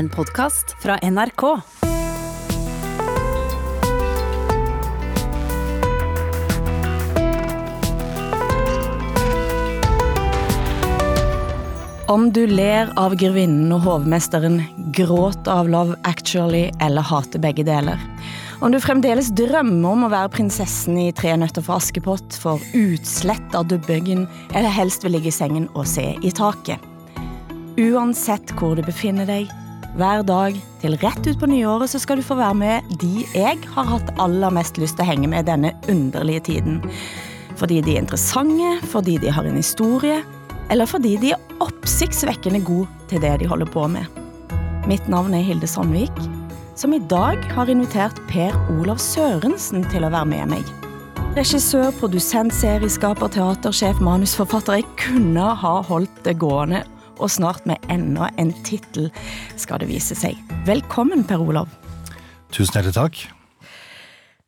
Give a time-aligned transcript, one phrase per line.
[0.00, 1.42] En podkast fra NRK.
[12.08, 14.62] Om du ler av grevinnen og hovmesteren,
[14.96, 18.00] gråt av Love Actually eller hater begge deler.
[18.64, 23.52] Om du fremdeles drømmer om å være prinsessen i Tre nøtter for Askepott, får utslett
[23.52, 24.24] av dubbøggen,
[24.54, 26.80] eller helst vil ligge i sengen og se i taket.
[27.76, 29.59] Uansett hvor du befinner deg,
[29.98, 33.58] hver dag til rett ut på nyåret, så skal du få være med de jeg
[33.74, 36.78] har hatt aller mest lyst til å henge med denne underlige tiden.
[37.58, 40.20] Fordi de er interessante, fordi de har en historie,
[40.70, 44.06] eller fordi de er oppsiktsvekkende gode til det de holder på med.
[44.88, 46.14] Mitt navn er Hilde Sandvik,
[46.78, 50.70] som i dag har invitert Per Olav Sørensen til å være med meg.
[51.36, 54.80] Regissør, produsent, serieskaper, teatersjef, manusforfatter.
[54.80, 56.80] Jeg kunne ha holdt det gående,
[57.20, 59.10] og snart med enda en tittel,
[59.60, 60.38] skal det vise seg.
[60.68, 61.68] Velkommen, Per Olav.
[62.50, 63.20] Tusen hjertelig takk.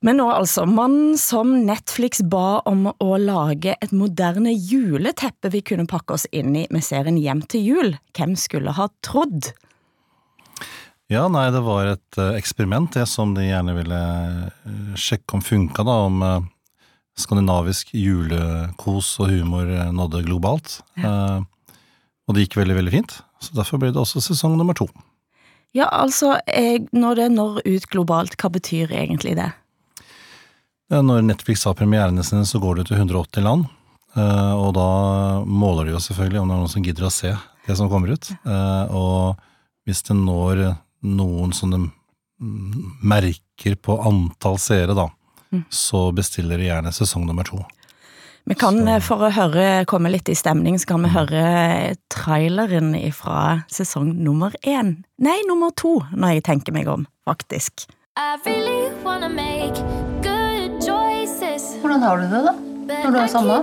[0.03, 5.87] Men nå altså, mannen som Netflix ba om å lage et moderne juleteppe vi kunne
[5.91, 7.93] pakke oss inn i med serien Hjem til jul.
[8.19, 9.53] Hvem skulle ha trodd?
[11.13, 15.45] Ja, nei, det var et uh, eksperiment, det som de gjerne ville uh, sjekke om
[15.45, 16.51] funka, da, om uh,
[17.21, 20.81] skandinavisk julekos og humor nådde globalt.
[20.97, 21.43] Ja.
[22.27, 24.87] Og det gikk veldig, veldig fint, så derfor ble det også sesong nummer to.
[25.73, 26.37] Ja, altså,
[26.93, 29.49] når det når ut globalt, hva betyr egentlig det?
[30.93, 33.65] Når Netflix har premierene sine, så går det til 180 land.
[34.13, 34.89] Og da
[35.49, 37.33] måler de jo selvfølgelig om det er noen som gidder å se
[37.65, 38.29] det som kommer ut.
[38.93, 39.41] Og
[39.89, 40.67] hvis det når
[41.09, 41.87] noen sånne
[43.01, 45.09] merker på antall seere, da,
[45.55, 45.65] mm.
[45.73, 47.63] så bestiller de gjerne sesong nummer to.
[48.45, 48.99] Vi kan, så.
[49.07, 51.43] for å høre, komme litt i stemning, så kan vi høre
[52.11, 54.97] traileren fra sesong nummer én.
[55.23, 57.87] Nei, nummer to, når jeg tenker meg om, faktisk.
[58.45, 58.83] Really
[61.83, 62.53] Hvordan har du det, da?
[63.05, 63.57] Når du er samla?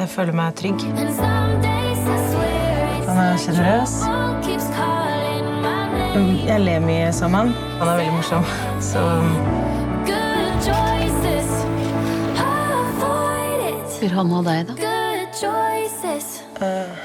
[0.00, 0.80] Jeg føler meg trygg.
[3.08, 3.94] Han er sjenerøs.
[6.46, 7.52] Jeg ler mye sammen.
[7.80, 8.44] Han er veldig morsom.
[8.90, 9.04] Så
[14.00, 14.74] Vil han ha deg, da?
[16.56, 17.00] Uh.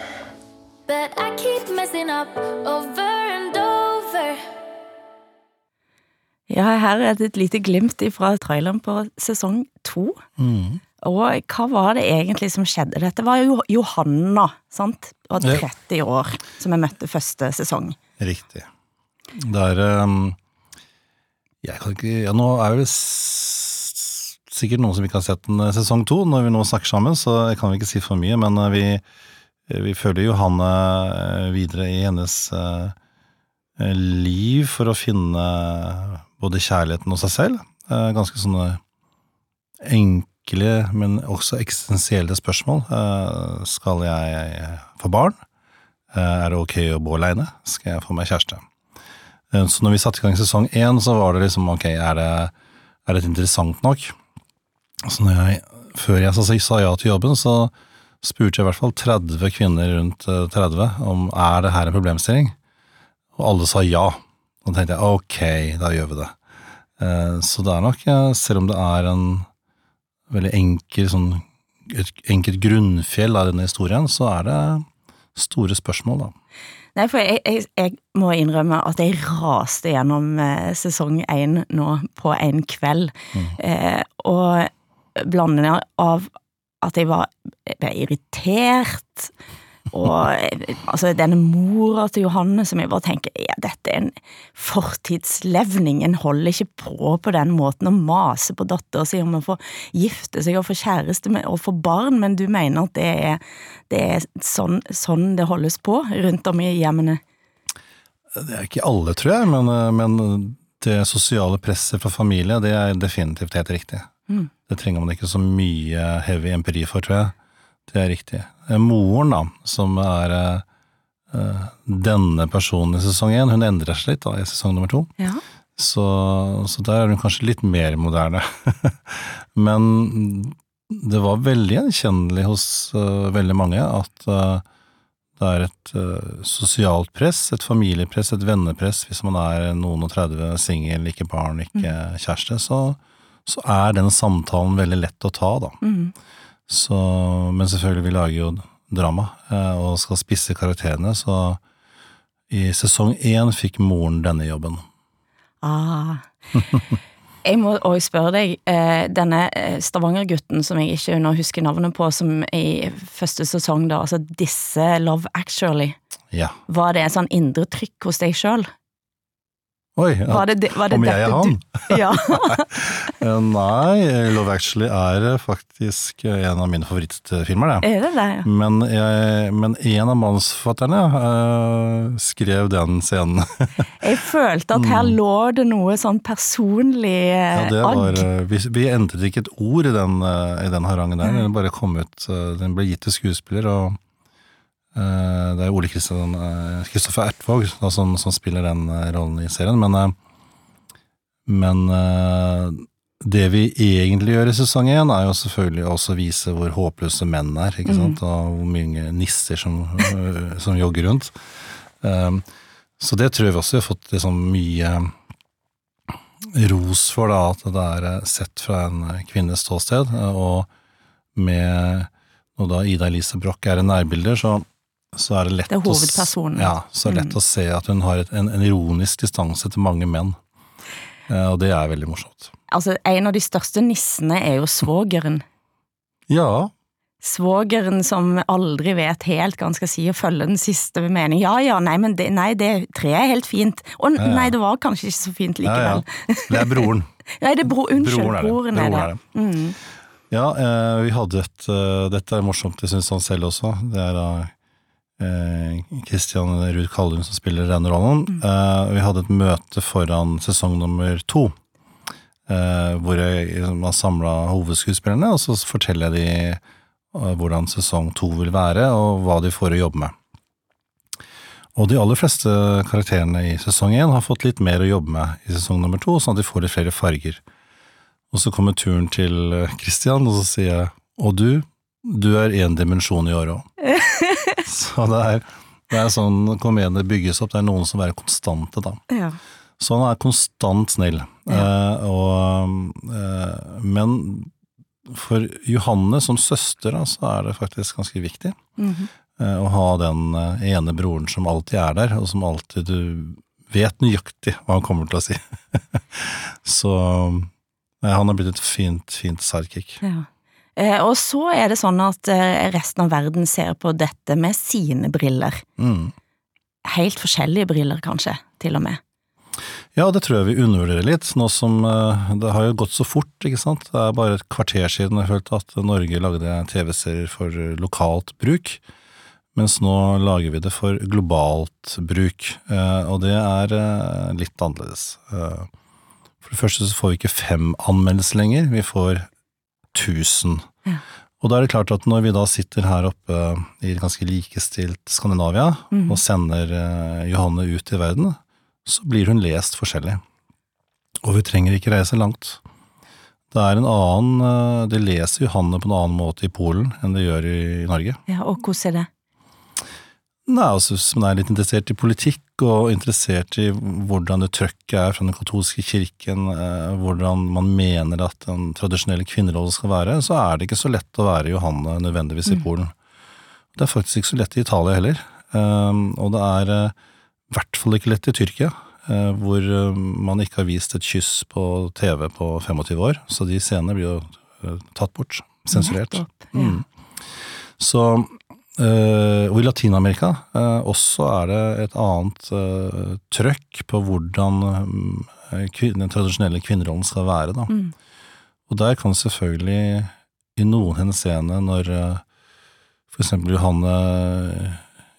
[6.56, 10.14] Ja, her er det et lite glimt fra traileren på sesong to.
[10.40, 10.80] Mm.
[11.10, 11.20] Og
[11.52, 13.04] hva var det egentlig som skjedde?
[13.04, 15.12] Dette var jo Johanna, sant?
[15.28, 16.32] Og 30 år,
[16.64, 17.92] som jeg møtte første sesong.
[18.24, 18.64] Riktig.
[19.36, 20.30] Det er um,
[21.66, 22.88] Jeg kan ikke Ja, nå er det
[24.56, 27.18] sikkert noen som ikke har sett en eh, sesong to når vi nå snakker sammen,
[27.20, 28.86] så jeg kan ikke si for mye, men eh, vi,
[29.88, 32.38] vi følger Johanne eh, videre i hennes
[33.76, 35.42] liv for å finne
[36.40, 37.66] både kjærligheten og seg selv.
[37.92, 38.70] Ganske sånne
[39.92, 42.86] enkle men også eksistensielle spørsmål.
[43.68, 44.70] Skal jeg
[45.02, 45.36] få barn?
[46.16, 47.50] Er det ok å bo aleine?
[47.68, 48.62] Skal jeg få meg kjæreste?
[49.52, 52.32] Så når vi satte i gang sesong én, så var det liksom ok, er det,
[53.12, 54.08] er det interessant nok?
[55.12, 55.60] Så når jeg,
[56.00, 57.56] før jeg så, sa ja til jobben, så
[58.26, 62.48] spurte jeg i hvert fall 30 kvinner rundt 30 om er det her en problemstilling,
[63.38, 64.08] og alle sa ja.
[64.66, 65.40] Da tenkte jeg ok,
[65.78, 66.30] da gjør vi det.
[67.46, 69.26] Så det er nok, selv om det er en
[70.34, 71.28] veldig enkel, sånn,
[71.94, 74.62] et enkelt grunnfjell av denne historien, så er det
[75.38, 76.32] store spørsmål, da.
[76.96, 81.88] Nei, for jeg, jeg, jeg, må innrømme at jeg raste gjennom eh, sesong én nå
[82.16, 83.12] på en kveld.
[83.36, 83.50] Mm.
[83.68, 84.64] Eh, og
[85.24, 86.28] blandingen av
[86.86, 87.30] at jeg var
[87.94, 89.30] irritert,
[89.94, 90.34] og
[90.90, 94.10] altså, denne mora til Johanne som jeg bare tenker ja, dette er en
[94.58, 99.44] fortidslevning, en holder ikke på på den måten å mase på dattera si om å
[99.46, 99.56] få
[99.96, 103.56] gifte seg og få kjæreste og få barn, men du mener at det er,
[103.94, 107.20] det er sånn, sånn, det holdes på rundt om i hjemmene?
[108.36, 110.18] Det er ikke alle, tror jeg, men, men
[110.84, 114.02] det sosiale presset fra familie, det er definitivt helt riktig.
[114.28, 114.50] Mm.
[114.70, 117.34] Det trenger man ikke så mye heavy empiri for, tror jeg.
[117.92, 118.42] Det er riktig.
[118.70, 124.26] Eh, moren, da, som er uh, denne personen i sesong én, hun endrer seg litt
[124.26, 125.04] da, i sesong nummer to.
[125.22, 125.36] Ja.
[125.78, 126.06] Så,
[126.72, 128.42] så, der er hun kanskje litt mer moderne.
[129.68, 130.54] Men
[130.90, 132.66] det var veldig gjenkjennelig hos
[132.98, 134.64] uh, veldig mange at uh,
[135.36, 135.90] det er et
[136.48, 139.02] sosialt press, et familiepress, et vennepress.
[139.10, 142.14] Hvis man er noen og 30, singel, ikke barn, ikke mm.
[142.24, 142.78] kjæreste, så,
[143.50, 145.72] så, er den samtalen veldig lett å ta, da.
[145.86, 146.12] Mm.
[146.66, 146.98] Så,
[147.54, 148.52] men selvfølgelig, vi lager jo
[148.96, 151.58] drama, eh, og skal spisse karakterene, så
[152.54, 154.78] I sesong én fikk moren denne jobben.
[155.66, 156.22] Ah.
[157.46, 161.94] Jeg må også spørre deg, eh, denne eh, Stavanger-gutten som jeg ikke nå husker navnet
[161.98, 165.92] på, som i første sesong, da, altså disse Love Actually,
[166.34, 166.50] Ja.
[166.68, 168.66] var det et sånn indre trykk hos deg sjøl?
[169.96, 170.28] Oi, ja.
[170.28, 171.54] Var det, var det om jeg er han?
[172.04, 172.12] Ja.
[173.26, 174.06] Eh, Nei,
[174.36, 177.90] Love Actually er eh, faktisk eh, en av mine favorittfilmer, det.
[177.90, 178.26] Er det det?
[178.36, 178.44] ja?
[178.46, 183.42] Men, jeg, men en av manusforfatterne uh, skrev den scenen.
[184.06, 187.64] Jeg følte at her lå det noe sånn personlig agg.
[187.64, 188.22] Ja, det var,
[188.52, 191.34] vi, vi endret ikke et ord i den, i den harangen der.
[191.40, 193.98] Den bare kom ut, den ble gitt til skuespiller, og
[194.96, 199.50] det er Ole Kristian eh, Kristoffer Ertvåg da, som, som spiller den eh, rollen i
[199.52, 201.02] serien, men, eh,
[201.52, 202.70] men eh,
[203.26, 207.56] det vi egentlig gjør i sesong én, er jo selvfølgelig også vise hvor håpløse menn
[207.60, 209.82] er, ikke sant, og hvor mange nisser som,
[210.62, 211.32] som jogger rundt.
[212.06, 212.44] Um,
[213.02, 214.92] så det tror jeg vi også har fått liksom mye
[216.70, 220.66] ros for, da, at det er eh, sett fra en kvinnes ståsted, eh, og
[221.36, 222.06] med
[222.56, 224.58] når da Ida Elise Broch er en nærbilder, så,
[225.22, 226.48] så er det lett Det er å.
[226.60, 229.72] Ja, så er det lett å se at hun har et, en, en ironisk distanse
[229.72, 230.34] til mange menn,
[231.26, 232.52] Eh, og det er veldig morsomt.
[232.76, 235.42] Altså, en av de største nissene er jo svogeren.
[236.32, 236.70] Ja,
[237.26, 241.40] Svogeren som aldri vet helt hva han skal si og følger den siste mening.
[241.42, 243.82] Ja ja, nei, men det, nei, det treet er helt fint.
[243.98, 244.28] Å Ja, ja.
[244.36, 245.96] nei, det var kanskje ikke så fint ja, ja.
[245.98, 246.44] likevel.
[246.52, 247.02] Det er broren.
[247.42, 248.52] Nei, det er bro, unnskyld, Broren er det.
[248.52, 248.92] broren er det.
[248.94, 249.64] Broren er det.
[249.66, 250.04] Mm.
[250.36, 253.72] Ja, eh, vi hadde et uh, Dette er morsomt, det syns han selv også.
[253.90, 254.20] Det er
[255.20, 258.42] da eh, Ruud Kallum som spiller denne rollen.
[258.44, 261.52] Eh, vi hadde et møte foran sesong nummer to.
[262.50, 268.12] Eh, hvor jeg liksom har samla hovedskuespillerne, og så forteller jeg de eh, hvordan sesong
[268.14, 270.22] to vil være, og hva de får å jobbe med.
[271.76, 272.50] Og de aller fleste
[272.88, 276.20] karakterene i sesong én har fått litt mer å jobbe med i sesong nummer to,
[276.20, 277.42] sånn at de får litt flere farger.
[278.32, 281.62] Og så kommer turen til Kristian, og så sier jeg og du,
[282.04, 283.62] du er én dimensjon i år òg.
[284.80, 285.46] så det er,
[285.92, 288.96] det er sånn komedier bygges opp, det er noen som er konstante, da.
[289.14, 289.32] Ja.
[289.82, 291.20] Så han er konstant snill.
[291.52, 294.14] Eh, og, eh, men
[295.20, 299.08] for Johanne som søster, da, så er det faktisk ganske viktig Mhm.
[299.40, 303.36] eh, å ha den eh, ene broren som alltid er der, og som alltid du
[303.76, 305.36] vet nøyaktig hva han kommer til å si.
[306.64, 306.94] så
[308.04, 309.98] eh, han har blitt et fint, fint sidekick.
[310.02, 310.24] Ja.
[310.76, 314.56] Eh, og så er det sånn at eh, resten av verden ser på dette med
[314.58, 315.56] sine briller.
[315.80, 316.12] Mm.
[316.98, 319.02] Helt forskjellige briller, kanskje, til og med.
[319.96, 323.08] Ja, det tror jeg vi undervurderer litt, nå som eh, det har jo gått så
[323.08, 323.88] fort, ikke sant.
[323.88, 328.76] Det er bare et kvarter siden jeg følte at Norge lagde TV-serier for lokalt bruk,
[329.56, 333.72] mens nå lager vi det for globalt bruk, og det er
[334.36, 335.06] litt annerledes.
[335.32, 339.22] For det første så får vi ikke fem anmeldelser lenger, vi får
[339.98, 340.60] tusen.
[340.88, 341.00] Ja.
[341.44, 343.40] Og da er det klart at når vi da sitter her oppe
[343.86, 346.08] i et ganske likestilt Skandinavia, mm.
[346.10, 348.32] og sender eh, Johanne ut i verden,
[348.86, 350.16] så blir hun lest forskjellig.
[351.26, 352.58] Og vi trenger ikke reise langt.
[353.54, 357.14] Det er en annen eh, De leser Johanne på en annen måte i Polen enn
[357.16, 358.18] de gjør i, i Norge.
[358.32, 359.06] Ja, og hvordan er det?
[360.46, 364.94] Nei, altså Hvis man er litt interessert i politikk, og interessert i hvordan det trøkket
[364.96, 370.20] er fra den katolske kirken, eh, hvordan man mener at den tradisjonelle kvinnerollen skal være,
[370.24, 372.88] så er det ikke så lett å være Johanne nødvendigvis i Polen.
[373.76, 375.20] Det er faktisk ikke så lett i Italia heller,
[375.52, 376.96] um, og det er eh,
[377.52, 378.72] i hvert fall ikke lett i Tyrkia,
[379.10, 381.66] eh, hvor man ikke har vist et kyss på
[382.00, 386.22] TV på 25 år, så de scenene blir jo tatt bort, sensurert.
[386.56, 386.86] Mm.
[387.82, 388.24] Så,
[388.80, 394.62] eh, og i Latin-Amerika eh, også er det et annet eh, trøkk på hvordan
[395.76, 397.54] kvin- den tradisjonelle kvinnerollen skal være.
[397.56, 397.66] Da.
[397.70, 397.94] Mm.
[398.72, 400.06] Og der kan selvfølgelig
[400.58, 401.90] i noen henseende, når
[403.12, 403.96] for eksempel Johanne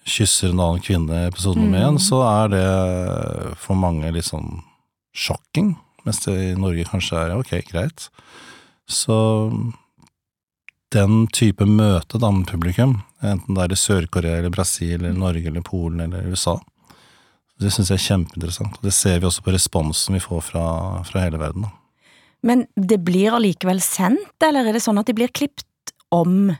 [0.07, 1.99] kysser en annen kvinne i episode nummer én, Mm.
[2.03, 4.61] så er det for mange litt sånn
[5.15, 8.09] sjokking, mens det i Norge kanskje er ok, greit.
[8.87, 9.17] Så
[10.93, 15.49] den type møte da med publikum, enten det er i Sør-Korea eller Brasil eller Norge
[15.49, 16.55] eller Polen eller USA,
[17.57, 18.77] det syns jeg er kjempeinteressant.
[18.77, 20.65] Og det ser vi også på responsen vi får fra,
[21.07, 21.65] fra hele verden.
[21.65, 21.73] Da.
[22.45, 25.65] Men det blir allikevel sendt, eller er det sånn at de blir klipt
[26.13, 26.53] om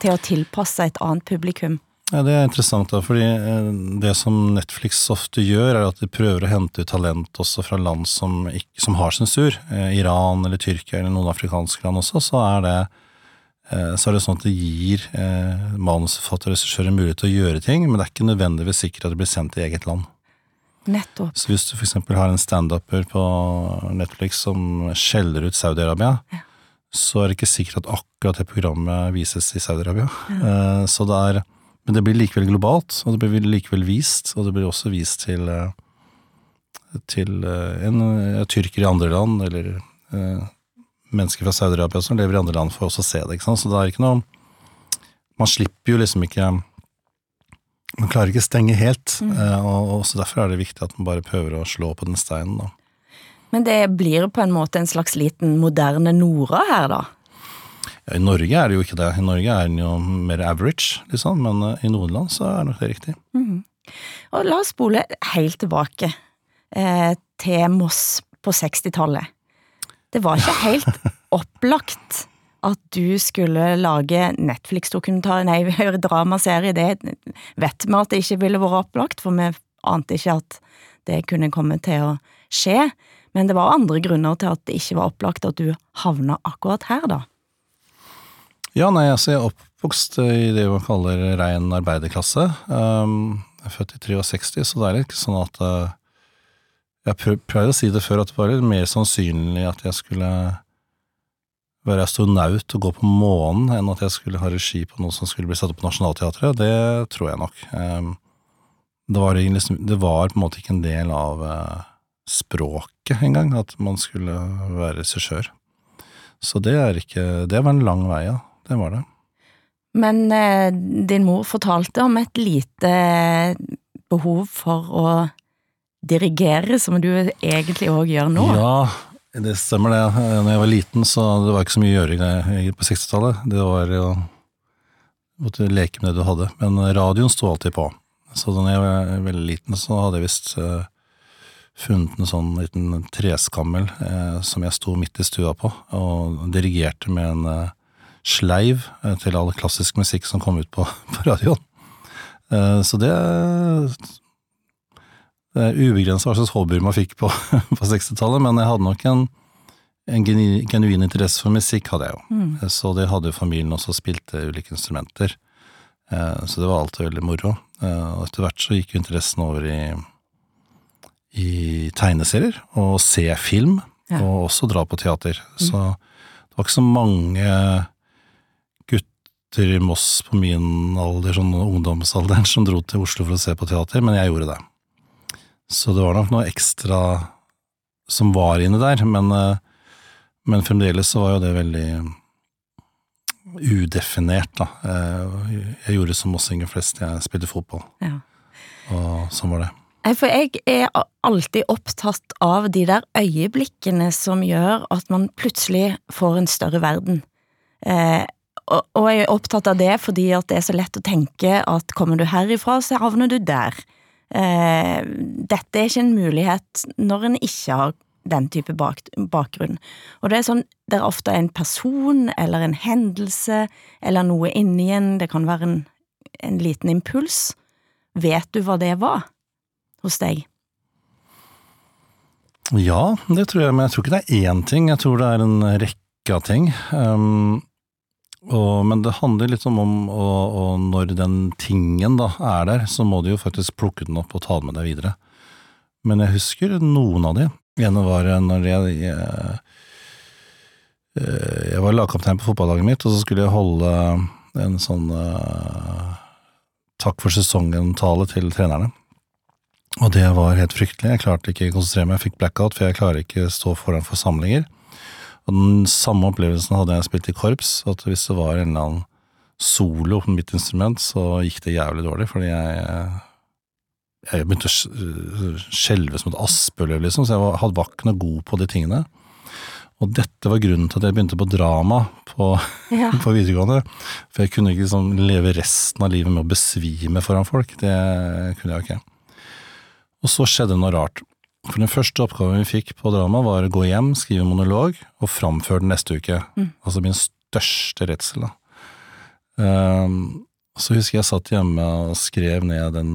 [0.00, 1.78] til å tilpasse et annet publikum?
[2.12, 3.70] Ja, Det er interessant, da, fordi eh,
[4.02, 7.78] det som Netflix ofte gjør, er at de prøver å hente ut talent også fra
[7.80, 9.58] land som, ikke, som har sensur.
[9.74, 12.76] Eh, Iran eller Tyrkia eller noen afrikanske land også, så er det
[13.98, 17.36] så er det sånn at det gir eh, manusforfatter og regissør en mulighet til å
[17.40, 20.04] gjøre ting, men det er ikke nødvendigvis sikkert at det blir sendt i eget land.
[20.86, 21.32] Nettopp.
[21.34, 23.22] Så hvis du eksempel har en standuper på
[23.98, 26.44] Netflix som skjeller ut Saudi-Arabia, Ja.
[26.94, 30.06] så er det ikke sikkert at akkurat det programmet vises i Saudi-Arabia.
[30.30, 31.42] Eh, så det er
[31.86, 35.20] Men det blir likevel globalt, og det blir likevel vist, og det blir også vist
[35.22, 35.70] til eh,
[37.06, 38.00] til eh, en
[38.40, 39.68] eh, tyrker i andre land, eller
[40.12, 40.40] eh,
[41.14, 43.36] mennesker fra Saudi-Arabia som lever i andre land, for også se det.
[43.38, 43.60] ikke sant?
[43.62, 44.22] Så det er ikke noe
[45.38, 46.46] Man slipper jo liksom ikke
[48.00, 49.36] Man klarer ikke å stenge helt, Mm.
[49.64, 52.16] og, og så derfor er det viktig at man bare prøver å slå på den
[52.16, 52.58] steinen.
[52.58, 52.70] da.
[53.52, 56.98] Men det blir på en måte en slags liten moderne Nora her, da.
[58.06, 59.12] Ja, I Norge er det jo ikke det.
[59.16, 62.64] I Norge er den jo mer average, liksom, men uh, i noen land så er
[62.68, 63.14] nok det riktig.
[64.34, 66.10] Og la oss spole helt tilbake
[66.76, 69.32] eh, til Moss på 60-tallet.
[70.16, 72.22] Det var ikke helt opplagt
[72.64, 75.58] at du skulle lage Netflix-dokumentar, nei,
[76.06, 76.72] dramaserie.
[76.72, 76.86] Det
[77.60, 79.50] vet vi at det ikke ville vært opplagt, for vi
[79.84, 80.56] ante ikke at
[81.06, 82.14] det kunne komme til å
[82.48, 82.88] skje.
[83.36, 86.88] Men det var andre grunner til at det ikke var opplagt at du havna akkurat
[86.88, 87.20] her, da.
[88.72, 92.48] Ja, nei, altså jeg er oppvokst i det man kaller rein arbeiderklasse.
[92.72, 95.92] Um, jeg er født i 63, så det er ikke sånn at uh,
[97.06, 100.30] Jeg pleide å si det før, at det var litt mer sannsynlig at jeg skulle
[101.86, 105.28] være astronaut og gå på månen, enn at jeg skulle ha regi på noe som
[105.30, 106.58] skulle bli satt opp på Nationaltheatret.
[106.58, 106.72] Det
[107.14, 107.60] tror jeg nok.
[107.70, 108.08] Um,
[109.06, 111.84] det, var liksom, det var på en måte ikke en del av uh,
[112.26, 114.34] språket engang, at man skulle
[114.74, 115.52] være regissør.
[116.42, 118.40] Så det er ikke Det var en lang vei, ja.
[118.66, 119.04] Det var det.
[119.96, 120.68] Men eh,
[121.08, 122.90] din mor fortalte om et lite
[124.10, 125.06] behov for å
[126.06, 127.10] dirigere, som du
[127.42, 128.46] egentlig òg gjør nå.
[128.56, 128.76] Ja,
[129.42, 130.02] det stemmer det.
[130.16, 132.32] Når jeg var liten, så det var ikke så mye å gjøre
[132.62, 133.42] i- på 60-tallet.
[133.52, 134.10] Det var å
[135.42, 136.50] måtte leke med det du hadde.
[136.62, 137.90] Men radioen sto alltid på.
[138.36, 140.84] Så da jeg var veldig liten, så hadde jeg visst eh,
[141.76, 147.12] funnet en sånn liten treskammel eh, som jeg sto midt i stua på, og dirigerte
[147.12, 147.70] med en eh,
[148.26, 150.84] sleiv eh, til all klassisk musikk som kom ut på,
[151.16, 151.60] på radioen.
[152.52, 153.12] Eh, så det
[155.56, 157.30] det er ubegrensa hva slags hobbyer man fikk på,
[157.78, 159.22] på 60-tallet, men jeg hadde nok en,
[160.12, 162.22] en genuin interesse for musikk, hadde jeg jo.
[162.36, 162.50] Mm.
[162.70, 165.32] Så det hadde jo familien også, spilte ulike instrumenter.
[166.12, 167.54] Eh, Så det var alltid veldig moro.
[167.80, 169.80] Eh, Og etter hvert så gikk jo interessen over i,
[171.40, 171.50] i
[171.96, 173.80] tegneserier, og se film,
[174.12, 174.20] Ja.
[174.22, 175.40] og også dra på teater.
[175.58, 177.48] Så det var ikke så mange
[178.86, 183.54] gutter i Moss på min alder, sånn ungdomsalderen, som dro til Oslo for å se
[183.58, 184.60] på teater, men jeg gjorde det.
[185.68, 186.98] Så det var nok noe ekstra
[188.08, 189.56] som var inne der, men, eh,
[190.46, 191.88] men fremdeles så var jo det veldig
[193.56, 194.68] udefinert, da.
[194.84, 198.20] Eh, Jeg gjorde som mossinger flest, jeg spilte fotball, Ja.
[198.90, 199.70] og sånn var det.
[200.16, 200.88] For jeg er
[201.24, 207.22] alltid opptatt av de der øyeblikkene som gjør at man plutselig får en større verden.
[207.84, 208.24] Eh,
[208.68, 211.62] og, og jeg er opptatt av det fordi at det er så lett å tenke
[211.66, 213.74] at kommer du herifra, så havner du der.
[214.34, 215.02] Eh,
[215.46, 217.94] dette er ikke en mulighet når en ikke har
[218.26, 219.78] den type bak, bakgrunn.
[220.22, 223.66] Og det er sånn, det er ofte en person eller en hendelse
[224.02, 225.78] eller noe inni en, det kan være en,
[226.42, 227.54] en liten impuls.
[228.18, 229.28] Vet du hva det var
[230.02, 230.42] hos deg?
[232.74, 235.30] Ja, det tror jeg, men jeg tror ikke det er én ting, jeg tror det
[235.30, 236.72] er en rekke av ting.
[236.90, 237.62] Um,
[238.44, 239.78] og, men det handler litt om,
[240.12, 244.20] og, og når den tingen da er der, så må du jo faktisk plukke den
[244.20, 245.14] opp og ta den med deg videre.
[246.06, 247.48] Men jeg husker noen av de.
[247.82, 249.56] ene var når jeg, jeg,
[251.16, 253.90] jeg var lagkaptein på fotballaget mitt, og så skulle jeg holde
[254.62, 256.14] en sånn uh,
[257.02, 258.92] takk for sesongen-tale til trenerne.
[260.04, 261.14] Og det var helt fryktelig.
[261.14, 263.74] Jeg klarte ikke å konsentrere meg, jeg fikk blackout, for jeg klarer ikke å stå
[263.80, 264.66] foran forsamlinger.
[265.46, 268.88] Og den samme opplevelsen hadde jeg spilt i korps, at hvis det var en eller
[268.88, 269.04] annen
[269.62, 273.06] solo på mitt instrument, så gikk det jævlig dårlig, fordi jeg
[274.26, 278.58] jeg begynte å skjelve som et aspeløv, liksom, så jeg var, ikke noe god på
[278.58, 279.04] de tingene.
[280.02, 282.50] Og dette var grunnen til at jeg begynte på drama på,
[282.92, 283.12] Ja.
[283.24, 283.80] på videregående.
[284.34, 287.72] For jeg kunne ikke liksom leve resten av livet med å besvime foran folk.
[287.80, 287.94] Det
[288.58, 288.98] kunne jeg ikke.
[290.26, 291.22] Og så skjedde noe rart.
[291.66, 295.32] For den første oppgaven vi fikk på drama, var å gå hjem, skrive monolog og
[295.32, 296.40] framføre den neste uke.
[296.86, 298.52] Altså min største redsel, da.
[299.56, 300.46] Um,
[300.76, 303.12] så husker jeg satt hjemme og skrev ned en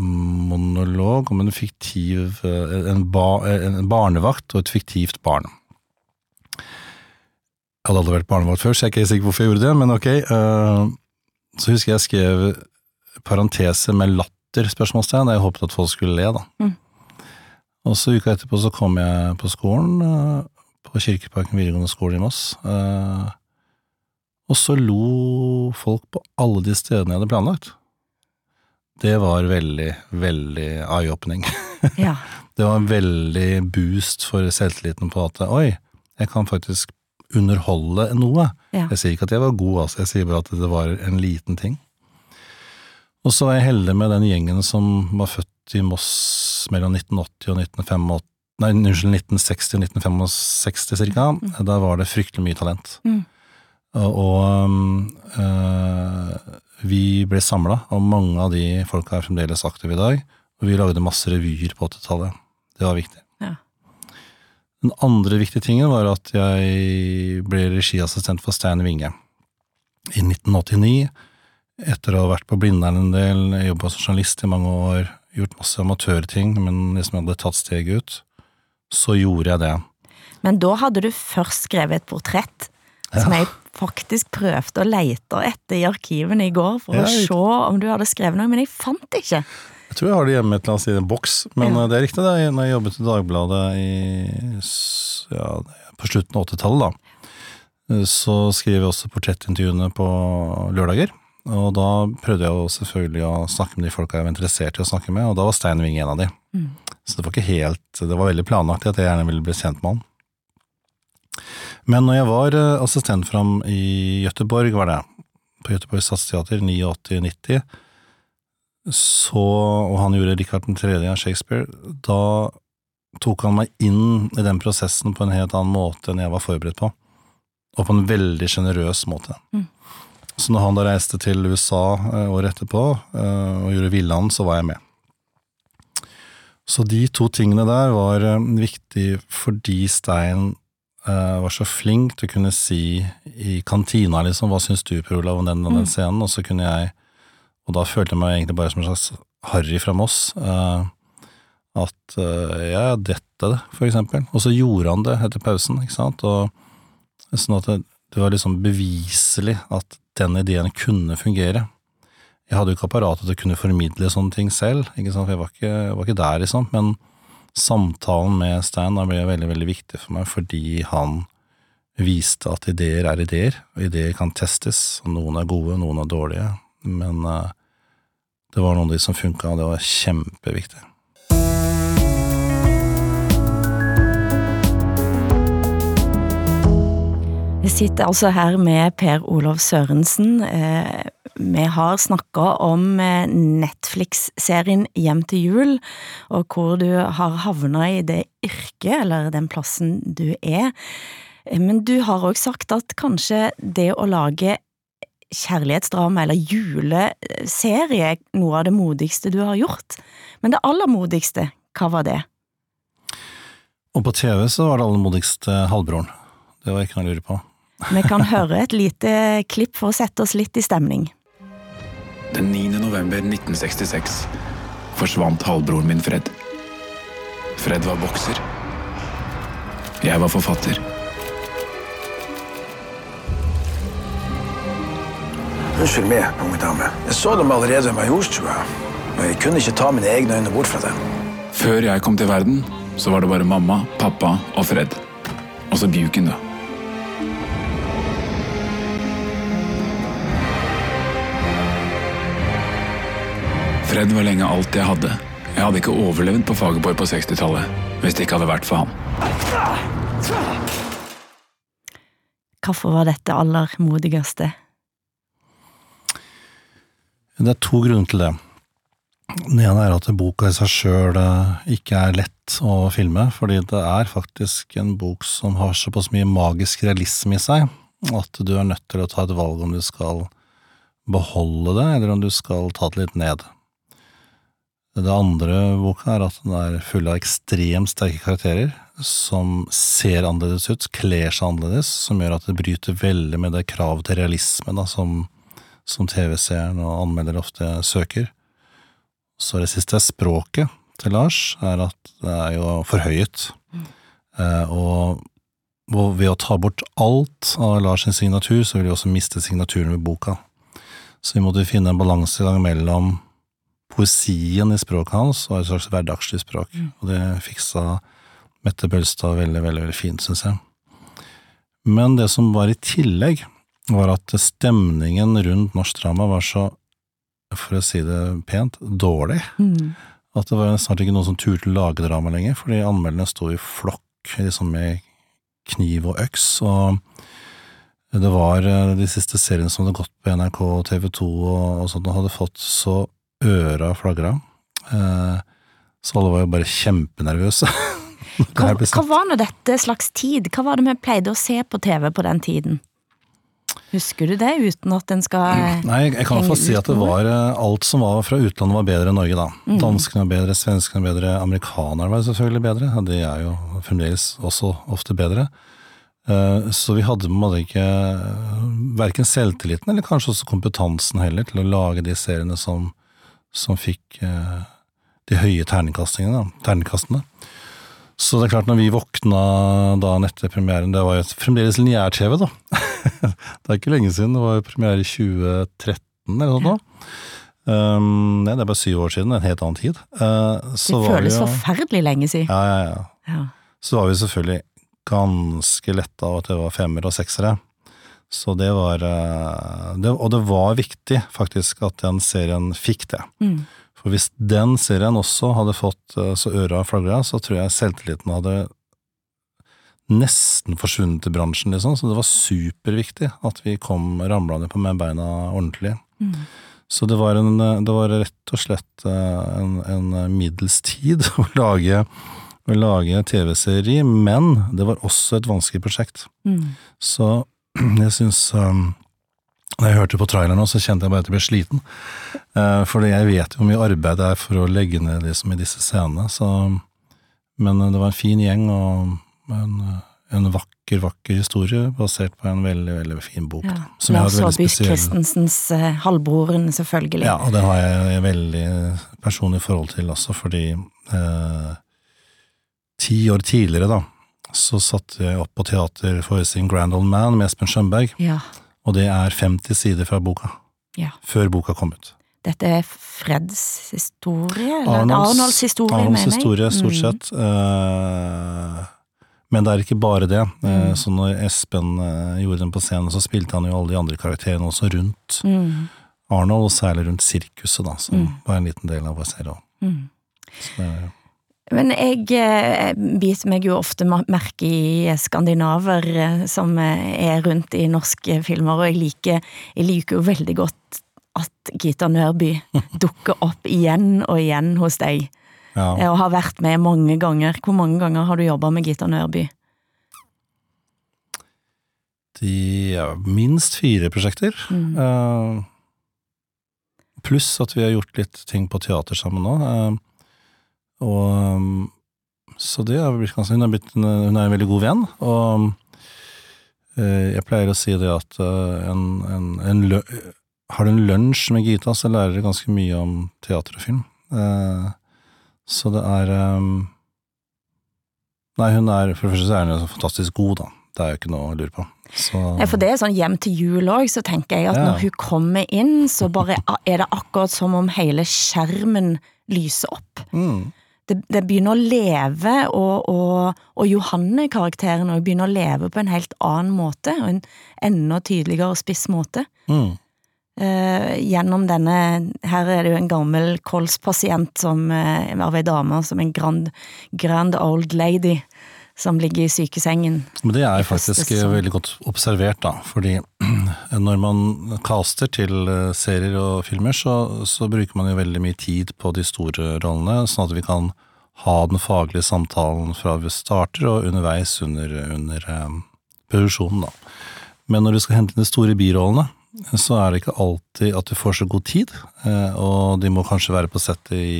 [0.00, 5.44] monolog om en fiktiv en, ba, en barnevakt og et fiktivt barn.
[6.56, 9.66] Jeg hadde aldri vært barnevakt før, så jeg er ikke sikker på hvorfor jeg gjorde
[9.66, 10.08] det, men ok.
[10.30, 12.44] Uh, så husker jeg skrev
[13.26, 16.46] parentese med latter, spørsmålstegn, jeg håpet at folk skulle le, da.
[16.62, 16.74] Mm.
[17.88, 20.40] Og så uka etterpå så kom jeg på skolen, eh,
[20.84, 23.28] på Kirkeparken videregående skole i Moss, eh,
[24.50, 27.72] og så lo folk på alle de stedene jeg hadde planlagt.
[29.00, 31.46] Det var veldig, veldig eye-opening.
[31.96, 32.18] Ja.
[32.58, 35.78] Det var en veldig boost for selvtilliten på at oi,
[36.20, 36.90] jeg kan faktisk
[37.32, 38.50] underholde noe.
[38.74, 38.82] Ja.
[38.90, 41.16] Jeg sier ikke at jeg var god, altså, jeg sier bare at det var en
[41.22, 41.78] liten ting.
[43.24, 44.84] Og så var jeg heldig med den gjengen som
[45.16, 48.26] var født i Moss mellom 1980 og 1985,
[48.60, 51.26] nei, unnskyld, 1960 og 1965 cirka.
[51.66, 52.98] Da var det fryktelig mye talent.
[53.06, 53.22] Mm.
[54.00, 56.34] Og, og øh,
[56.86, 60.22] vi ble samla, og mange av de folka er fremdeles aktive i dag.
[60.60, 62.36] Og vi lagde masse revyer på 80-tallet.
[62.78, 63.22] Det var viktig.
[63.42, 63.54] Ja.
[64.84, 69.12] Den andre viktige tingen var at jeg ble regiassistent for Stein Winge
[70.14, 71.10] i 1989.
[71.80, 75.56] Etter å ha vært på Blindern en del, jobba som journalist i mange år, gjort
[75.60, 78.18] masse amatørting, men liksom jeg hadde tatt steget ut,
[78.92, 79.74] så gjorde jeg det.
[80.42, 82.70] Men da hadde du først skrevet et portrett,
[83.12, 83.46] som jeg
[83.76, 87.88] faktisk prøvde å leite etter i arkivene i går, for Ja, å se om du
[87.90, 89.44] hadde skrevet noe, men jeg fant det ikke.
[89.90, 91.86] Jeg tror jeg har det hjemme et eller annet sted i en boks, men Ja.
[91.90, 92.22] det er riktig.
[92.22, 94.60] det, Når jeg jobbet i Dagbladet i,
[95.34, 95.48] ja,
[95.98, 96.80] på slutten av 80-tallet,
[97.90, 100.06] da, så skrev jeg også portrettintervjuene på
[100.74, 101.10] lørdager.
[101.48, 101.88] Og da
[102.20, 105.14] prøvde jeg jo selvfølgelig å snakke med de folka jeg var interessert i å snakke
[105.14, 106.28] med, og da var Stein Winge en av de.
[106.56, 106.68] Mm.
[107.08, 109.80] Så det var ikke helt Det var veldig planlagt at jeg gjerne ville bli kjent
[109.82, 110.02] med han.
[111.90, 114.98] Men når jeg var assistent for ham i Gøteborg, var det,
[115.64, 117.62] på Gøteborg Stadsteater 89-90,
[118.94, 121.66] så, og han gjorde Richard den tredje av Shakespeare,
[122.04, 122.50] da
[123.20, 126.44] tok han meg inn i den prosessen på en helt annen måte enn jeg var
[126.44, 126.90] forberedt på,
[127.78, 129.36] og på en veldig sjenerøs måte.
[129.54, 129.66] Mm.
[130.40, 134.46] Så når han da reiste til USA eh, året etterpå eh, og gjorde Villand, så
[134.48, 134.86] var jeg med.
[136.70, 140.54] Så de to tingene der var eh, viktig fordi Stein
[141.08, 143.02] eh, var så flink til å kunne si
[143.36, 145.92] i kantina, liksom, hva syns du, Per Olav, om den og den Mm.
[145.92, 146.92] scenen, og så kunne jeg
[147.68, 149.12] og da følte jeg meg egentlig bare som en slags
[149.52, 150.32] Harry fra Moss.
[150.36, 150.88] eh,
[151.78, 154.24] at ja, dette det, for eksempel.
[154.34, 156.24] Og så gjorde han det etter pausen, ikke sant.
[156.26, 156.50] Og,
[157.30, 157.76] sånn at det,
[158.10, 161.66] det var liksom beviselig at den ideen kunne fungere.
[162.50, 165.28] Jeg hadde jo ikke apparatet til å kunne formidle sånne ting selv, ikke sant.
[165.28, 166.66] for Jeg var ikke, var ikke der, liksom.
[166.74, 166.94] Men
[167.54, 171.22] samtalen med Stein da ble veldig, veldig viktig for meg, fordi han
[172.00, 175.00] viste at ideer er ideer, og ideer kan testes.
[175.04, 176.50] og Noen er gode, noen er dårlige,
[176.88, 177.56] men eh,
[178.54, 180.86] det var noen av de som funka, og det var kjempeviktig.
[187.60, 190.40] Jeg sitter altså her med Per Olav Sørensen.
[190.40, 195.74] Eh, Vi har snakka om eh, Netflix-serien Hjem til jul,
[196.30, 200.72] og hvor du har havna i det yrket, eller den plassen du er.
[201.44, 204.56] Eh, Men du har òg sagt at kanskje det å lage
[205.28, 210.00] kjærlighetsdrama eller juleserie er noe av det modigste du har gjort.
[210.40, 212.22] Men det aller modigste, hva var det?
[213.94, 216.08] Og på TV så var det aller modigste halvbroren.
[216.64, 217.40] Det var ikke noe å lure på.
[217.88, 219.10] Vi kan høre et lite
[219.48, 221.08] klipp for å sette oss litt i stemning.
[222.34, 222.76] Den 9.
[222.78, 224.26] november 1966
[225.00, 226.28] forsvant halvbroren min Fred.
[227.60, 228.36] Fred var bokser.
[230.04, 230.76] Jeg var forfatter.
[235.80, 236.90] Unnskyld meg, unge dame.
[237.08, 238.58] Jeg så dem allerede i Majorstua,
[239.16, 241.00] men jeg kunne ikke ta mine egne øyne bort fra dem.
[241.56, 242.60] Før jeg kom til verden,
[243.00, 244.92] så var det bare mamma, pappa og Fred.
[245.70, 246.49] Og så Bjuken, da.
[253.90, 255.08] Fred var lenge alt jeg hadde.
[255.56, 258.92] Jeg hadde ikke overlevd på Fagerborg på 60-tallet hvis det ikke hadde vært for ham.
[262.62, 264.52] Hvorfor var dette aller modigste?
[267.34, 268.30] Det er to grunner til det.
[269.42, 271.18] Den ene er at boka i seg sjøl
[271.74, 276.30] ikke er lett å filme, fordi det er faktisk en bok som har såpass mye
[276.30, 277.66] magisk realisme i seg
[278.14, 280.28] at du er nødt til å ta et valg om du skal
[281.10, 283.50] beholde det, eller om du skal ta det litt ned.
[284.98, 288.72] Det andre boka er at den er full av ekstremt sterke karakterer
[289.06, 293.68] som ser annerledes ut, kler seg annerledes, som gjør at det bryter veldig med det
[293.70, 295.22] kravet til realisme da, som,
[295.88, 298.28] som TV-seeren og anmelder ofte søker.
[299.40, 303.48] Så det siste er språket til Lars er at det er jo forhøyet.
[304.36, 305.22] Eh, og
[305.90, 309.94] ved å ta bort alt av Lars sin signatur, så vil vi også miste signaturen
[309.94, 310.36] ved boka.
[311.22, 313.14] Så vi måtte finne en balansegang mellom
[313.90, 316.74] poesien i språket hans var et slags hverdagslig språk.
[317.00, 318.00] Og det fiksa
[318.66, 320.58] Mette Bølstad veldig, veldig, veldig fint, syns jeg.
[321.88, 323.46] Men det som var i tillegg,
[323.90, 326.68] var at stemningen rundt norsk drama var så,
[327.56, 329.40] for å si det pent, dårlig.
[330.36, 333.48] At det var snart ikke noen som turte å lage drama lenger, fordi anmelderne sto
[333.50, 335.00] i flokk liksom med
[335.72, 337.00] kniv og øks, og
[338.12, 341.66] det var eh, de siste seriene som hadde gått på NRK og TV 2 og,
[341.84, 342.94] og sånt, og hadde fått så
[343.44, 344.34] øra flagra.
[344.90, 345.40] Eh,
[346.04, 347.70] så alle var jo bare kjempenervøse.
[348.56, 350.46] Hva, hva var nå dette slags tid?
[350.54, 352.78] Hva var det vi pleide å se på TV på den tiden?
[353.90, 356.86] Husker du det, uten at en skal Nei, jeg kan i hvert fall si at
[356.86, 359.48] det var eh, alt som var fra utlandet var bedre enn Norge, da.
[359.66, 359.80] Mm.
[359.82, 362.90] Danskene var bedre, svenskene var bedre, amerikanerne var selvfølgelig bedre.
[362.94, 365.48] og De er jo fremdeles også ofte bedre.
[366.30, 367.84] Eh, Så vi hadde på ikke
[369.00, 372.92] verken selvtilliten eller kanskje også kompetansen heller til å lage de seriene som,
[373.52, 374.60] som fikk eh,
[375.30, 376.44] de høye terningkastene.
[376.66, 377.22] terningkastene.
[378.20, 379.42] Så det er klart, når vi våkna
[380.02, 382.48] dagen etter premieren, det var jo fremdeles lineær-TV, da.
[383.30, 387.14] det er ikke lenge siden, det var jo premiere i 2013 eller noe sånt.
[387.70, 389.98] Um, nei, det er bare syv år siden, en helt annen tid.
[390.16, 392.50] Uh, Det føles jo, forferdelig lenge siden.
[392.50, 393.06] ja, ja, ja.
[393.30, 393.42] Ja.
[393.80, 394.60] Så var vi selvfølgelig
[395.08, 397.54] ganske letta av at det var femmer og seksere.
[398.30, 403.22] Så det var uh, det, Og det var viktig, faktisk, at den serien fikk det.
[403.42, 403.64] Mm.
[403.98, 408.32] For hvis den serien også hadde fått uh, så øra flagra, så tror jeg selvtilliten
[408.36, 408.54] hadde
[410.10, 411.96] nesten forsvunnet i bransjen, liksom.
[411.98, 415.94] Så det var superviktig at vi kom ramlende på med beina ordentlig.
[416.22, 416.34] Mm.
[416.90, 421.46] Så det var, en, det var rett og slett eh, en, en middels tid å
[421.54, 422.02] lage,
[422.66, 426.26] lage TV-serie, men det var også et vanskelig prosjekt.
[426.42, 426.74] Mm.
[426.98, 427.44] Så
[427.78, 428.90] jeg syns um,
[429.78, 431.82] Da jeg hørte på traileren så kjente jeg bare at jeg ble sliten.
[432.58, 435.54] Uh, fordi jeg vet jo hvor mye arbeid det er for å legge ned liksom,
[435.54, 436.28] i disse scenene.
[436.32, 436.46] Så,
[437.62, 439.98] men uh, det var en fin gjeng og en, uh,
[440.36, 443.64] en vakker, vakker historie basert på en veldig, veldig fin bok.
[443.70, 443.78] Ja.
[444.02, 447.26] Som jeg har Lars Saabye Christensens uh, halvbroren, selvfølgelig.
[447.30, 448.66] Ja, og det har jeg et veldig
[449.22, 450.64] personlig forhold til også, fordi
[451.12, 451.72] eh,
[453.00, 454.00] ti år tidligere, da,
[454.52, 458.38] så satte jeg opp på teaterforestillingen Grand Old Man med Espen Skjønberg, Ja.
[458.86, 460.50] og det er 50 sider fra boka,
[460.96, 461.10] Ja.
[461.24, 462.12] før boka kom ut.
[462.42, 464.82] Dette er Freds historie?
[464.82, 466.34] Eller Arnolds- Arnolds, historie, Arnolds mener jeg.
[466.34, 467.20] historie, stort Mm.
[467.20, 467.32] sett.
[467.32, 468.84] Eh,
[469.52, 470.40] men det er ikke bare det.
[470.64, 470.96] Eh, Mm.
[470.96, 474.16] Så når Espen eh, gjorde den på scenen, så spilte han jo alle de andre
[474.16, 475.88] karakterene også rundt Mm.
[476.30, 478.34] Arnold, og særlig rundt sirkuset, da, som Mm.
[478.46, 479.56] var en liten del av vår serie.
[479.82, 480.08] Mm.
[480.60, 481.12] Så det er-
[481.70, 487.76] Men jeg eh, biter meg jo ofte merke i skandinaver eh, som eh, er rundt
[487.78, 489.40] i norske filmer, og jeg liker,
[489.76, 491.00] jeg liker jo veldig godt
[491.38, 492.56] at Gita Nørby
[493.04, 495.28] dukker opp igjen og igjen hos deg,
[495.78, 495.92] Ja.
[495.94, 497.54] eh, og har vært med mange ganger.
[497.62, 499.46] Hvor mange ganger har du jobba med Gita Nørby?
[502.40, 502.52] De
[502.96, 504.54] ja, minst fire prosjekter.
[504.72, 504.94] Mm.
[504.96, 505.62] Uh,
[507.26, 509.54] pluss at vi har gjort litt ting på teater sammen nå.
[509.60, 509.98] eh,
[511.00, 511.70] og um,
[512.60, 515.02] Så det har blitt ganske Hun er, blitt en, hun er en veldig god venn,
[515.24, 515.70] og
[517.00, 520.00] eh, jeg pleier å si det at eh, en, en, en lø
[520.76, 524.02] Har du en lunsj med Gita, så lærer du ganske mye om teater og film.
[524.30, 524.90] Eh,
[525.70, 526.88] så det er um,
[528.60, 530.68] Nei, hun er For det første så er hun jo fantastisk god, da.
[530.96, 531.84] Det er jo ikke noe å lure på.
[532.10, 534.88] Så, Ja, for det er sånn hjem til jul òg, så tenker jeg at Ja.
[534.90, 539.14] når hun kommer inn, så bare er det akkurat som om hele skjermen
[539.48, 540.24] lyser opp.
[540.34, 540.72] mm,
[541.10, 546.36] Det, det begynner å leve, og, og, og Johanne-karakteren begynner å leve på en helt
[546.38, 547.42] annen måte, og en
[547.82, 549.48] enda tydeligere og spiss måte.
[549.70, 549.90] mm.
[550.60, 551.94] Uh, gjennom denne
[552.44, 556.68] Her er det jo en gammel kolspasient som uh, var ei dame, som en grand,
[557.16, 558.34] grand old lady,
[559.00, 560.20] som ligger i sykesengen.
[560.42, 562.74] Men det er faktisk veldig godt observert, da.
[562.86, 563.18] Fordi
[564.06, 564.40] når man
[564.86, 569.14] caster til eh, serier og filmer, så, så bruker man jo veldig mye tid på
[569.16, 570.92] de store rollene, sånn at vi kan
[571.46, 575.82] ha den faglige samtalen fra vi starter og underveis under, under um,
[576.28, 576.90] produksjonen, da.
[577.70, 579.30] Men når du skal hente inn de store birollene,
[579.78, 581.92] så er det ikke alltid at du får så god tid,
[582.28, 584.34] eh, og de må kanskje være på settet i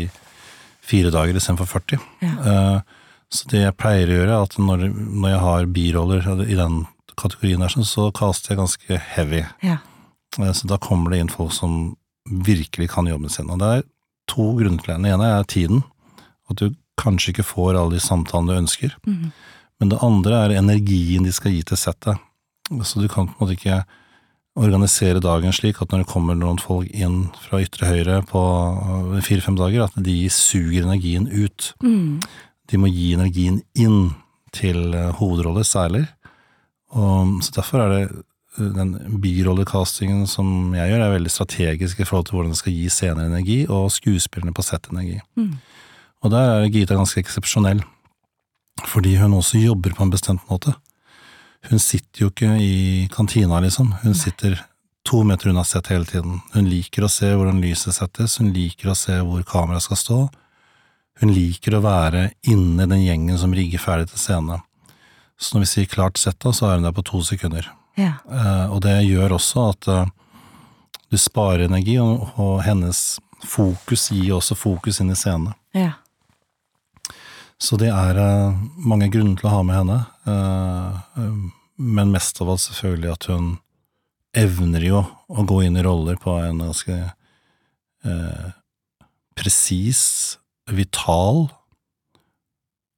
[0.87, 2.03] fire dager istedenfor 40.
[2.23, 2.35] Ja.
[2.51, 3.00] Eh,
[3.31, 6.81] Så det jeg pleier å gjøre, er at når, når jeg har biroller i den
[7.21, 9.45] kategorien der, sånn, så caster jeg ganske heavy.
[9.63, 9.79] Ja.
[10.41, 11.95] Eh, Så da kommer det inn folk som
[12.27, 13.51] virkelig kan jobben sin.
[13.51, 13.87] Og det er
[14.31, 14.99] to grunner til det.
[15.03, 15.85] Den ene er tiden.
[16.51, 18.97] At du kanskje ikke får alle de samtalene du ønsker.
[19.07, 19.31] Mm.
[19.81, 22.19] Men det andre er energien de skal gi til settet.
[22.87, 23.81] Så du kan på en måte ikke
[24.61, 28.43] organisere dagen slik at når det kommer noen folk inn fra ytre høyre på
[29.25, 31.71] fire-fem dager, at de suger energien ut.
[32.71, 34.13] De må gi energien inn
[34.55, 36.05] til eh, hovedroller særlig.
[36.95, 42.09] Og, så derfor er det eh, den birollecastingen som jeg gjør, er veldig strategisk i
[42.09, 45.21] forhold til hvordan det skal gi scener energi, og skuespillerne på sett energi.
[46.21, 47.83] Og der er Gita ganske eksepsjonell,
[48.87, 50.75] fordi hun også jobber på en bestemt måte.
[51.69, 53.93] Hun sitter jo ikke i kantina, liksom.
[54.03, 54.59] Hun sitter
[55.05, 56.41] to meter unna sett hele tiden.
[56.55, 60.21] Hun liker å se hvordan lyset settes, hun liker å se hvor kameraet skal stå.
[61.21, 64.61] Hun liker å være inne i den gjengen som rigger ferdig til scene.
[65.41, 67.69] Så når vi sier klart sett, da, så er hun der på to sekunder.
[68.01, 68.15] Ja.
[68.29, 70.07] Uh, og det gjør også at uh,
[71.11, 75.53] du sparer energi, og, og hennes fokus gir også fokus inn i scenen.
[75.77, 75.95] Ja.
[77.61, 81.41] Så det er uh, mange grunner til å ha med henne, eh, eh,
[81.81, 83.51] men mest av alt selvfølgelig at hun
[84.37, 86.97] evner jo å gå inn i roller på en ganske
[88.07, 88.49] eh,
[89.37, 90.03] presis,
[90.77, 91.49] vital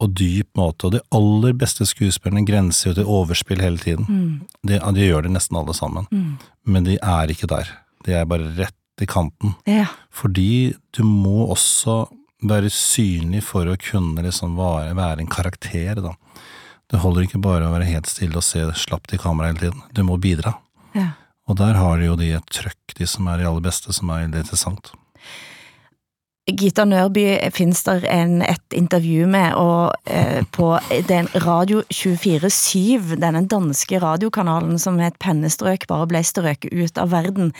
[0.02, 4.08] og dyp måte, og de aller beste skuespillerne grenser jo til overspill hele tiden.
[4.08, 4.32] Mm.
[4.66, 6.08] De, de gjør det nesten alle sammen,
[6.66, 7.70] men de er ikke der.
[8.02, 9.54] De er bare rett i kanten.
[9.70, 9.86] Ja.
[10.10, 12.04] Fordi du må også
[12.42, 16.16] være synlig for å kunne liksom være, være en karakter, da.
[16.90, 19.84] Det holder ikke bare å være helt stille og se slapt i kamera hele tiden.
[19.96, 20.56] Du må bidra.
[20.92, 21.12] Ja.
[21.48, 24.26] Og der har jo de et trøkk, de som er de aller beste, som er
[24.26, 24.92] interessant.
[26.50, 27.22] Gita Nørby
[27.54, 30.72] finnes der en, et intervju med, og eh, på
[31.06, 37.12] den Radio 24-7, denne danske radiokanalen som med et pennestrøk bare ble strøket ut av
[37.14, 37.52] verden.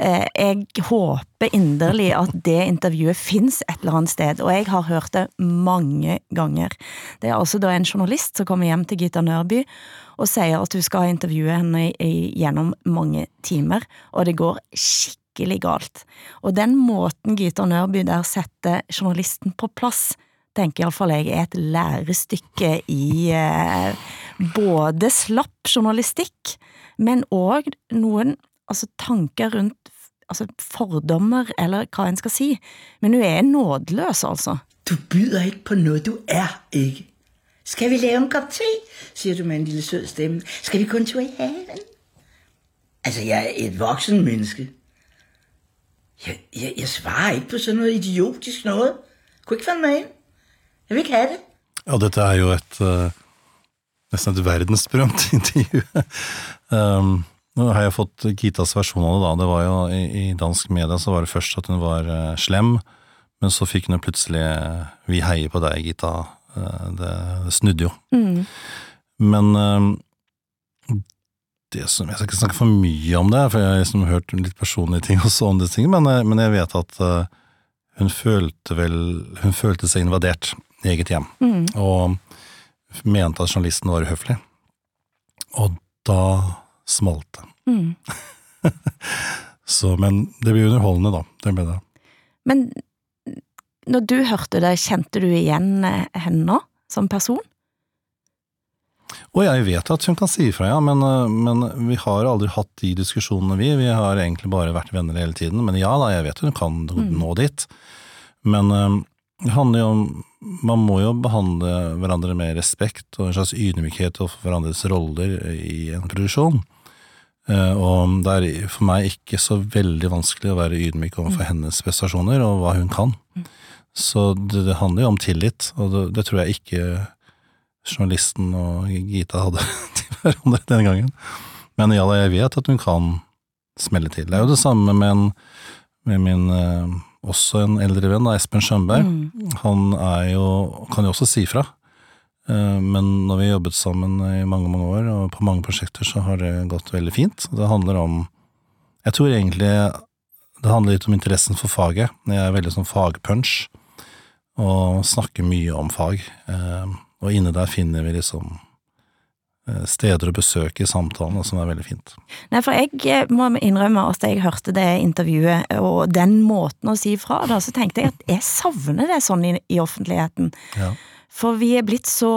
[0.00, 4.88] Eh, jeg håper inderlig at det intervjuet finnes et eller annet sted, og jeg har
[4.88, 6.72] hørt det mange ganger.
[7.20, 9.66] Det er altså da en journalist som kommer hjem til Gita Nørby
[10.16, 13.84] og sier at hun skal intervjue henne i, i, gjennom mange timer,
[14.16, 16.04] og det går skikkelig skikkelig galt.
[16.42, 20.16] Og den måten Gita Nørby der setter journalisten på plass,
[20.56, 23.94] tenker iallfall jeg er et lærestykke i eh,
[24.54, 26.56] både slapp journalistikk,
[26.98, 28.36] men òg noen
[28.68, 29.92] altså, tanker rundt
[30.28, 32.58] altså, fordommer, eller hva en skal si.
[33.00, 34.58] Men hun er nådeløs, altså.
[34.88, 37.06] Du byder ikke på noe du er ikke.
[37.64, 38.66] Skal vi lage en kopp te?
[39.14, 40.42] sier du med en lille sød stemme.
[40.62, 41.78] Skal vi kun to i haven?
[43.04, 44.66] Altså, jeg er et voksen menneske.
[46.26, 48.92] Jeg, jeg, jeg svarer ikke på sådan noget idiotisk noget.
[49.46, 50.10] Kunne ikke falde mig ind.
[50.88, 51.40] Jeg vil ikke have det.
[51.86, 53.10] Ja, dette er jo et uh,
[54.12, 55.82] nesten et verdensberømt intervju.
[56.72, 57.24] um,
[57.56, 59.30] nå har jeg fått Gitas versjon av det, da.
[59.40, 62.36] Det var jo i, i dansk media så var det først at hun var uh,
[62.38, 62.76] slem,
[63.40, 66.36] men så fikk hun plutselig uh, 'Vi heier på deg, Gita'.
[66.98, 67.10] det,
[67.46, 67.90] det snudde jo.
[69.22, 69.90] Men um,
[71.74, 74.34] det som, Jeg skal ikke snakke for mye om det, for jeg har liksom hørt
[74.34, 77.28] litt personlige ting også om disse tingene, men, men jeg vet at uh,
[78.00, 78.96] hun følte vel
[79.42, 80.54] Hun følte seg invadert
[80.84, 81.26] i eget hjem,
[81.76, 82.16] og
[83.04, 84.38] mente at journalisten var uhøflig.
[85.60, 85.74] Og
[86.08, 86.22] da
[86.88, 87.44] smalt det.
[89.70, 91.20] Så, men det blir underholdende, da.
[91.44, 91.76] Det ble det.
[92.48, 92.64] Men
[93.90, 96.58] når du hørte det, kjente du igjen eh, henne
[96.90, 97.42] som person?
[99.34, 102.48] Og jeg vet at hun kan si ifra, ja, men, øh, men vi har aldri
[102.54, 103.70] hatt de diskusjonene, vi.
[103.78, 105.62] Vi har egentlig bare vært venner hele tiden.
[105.66, 107.66] Men ja da, jeg vet hun kan nå dit.
[108.46, 108.98] Men øh,
[109.44, 110.02] det handler jo om
[110.64, 115.90] Man må jo behandle hverandre med respekt og en slags ydmykhet og hverandres roller i
[115.92, 116.62] en produksjon.
[117.48, 121.82] Eh, Og det er for meg ikke så veldig vanskelig å være ydmyk overfor hennes
[121.84, 123.12] prestasjoner og hva hun kan.
[123.92, 126.82] Så det, det handler jo om tillit, og det, det tror jeg ikke
[127.96, 129.64] journalisten og Gita hadde
[129.98, 131.10] til hverandre den gangen.
[131.80, 133.10] Men ja, da, jeg vet at hun kan
[133.80, 134.26] smelle til.
[134.28, 135.28] Det er jo det samme med, en,
[136.08, 136.96] med min eh,
[137.30, 139.08] også en eldre venn, da, Espen Skjønberg.
[139.62, 140.46] Han er jo,
[140.92, 141.64] kan jo også si fra.
[142.48, 146.04] Eh, Men når vi har jobbet sammen i mange mange år, og på mange prosjekter,
[146.04, 147.48] så har det gått veldig fint.
[147.52, 148.22] Det handler om
[149.06, 149.72] Jeg tror egentlig
[150.60, 152.10] det handler litt om interessen for faget.
[152.28, 153.70] Jeg er veldig sånn fagpunch,
[154.60, 156.20] og snakker mye om fag.
[157.20, 158.54] Og inne der finner vi liksom
[159.68, 162.14] eh, steder å besøke i samtalen, som er veldig fint.
[162.52, 166.98] Nei, for jeg eh, må innrømme at jeg hørte det intervjuet, og den måten å
[166.98, 170.52] si fra da, så tenkte jeg at jeg savner det sånn i, i offentligheten.
[170.80, 170.94] Ja.
[171.30, 172.32] For vi er blitt så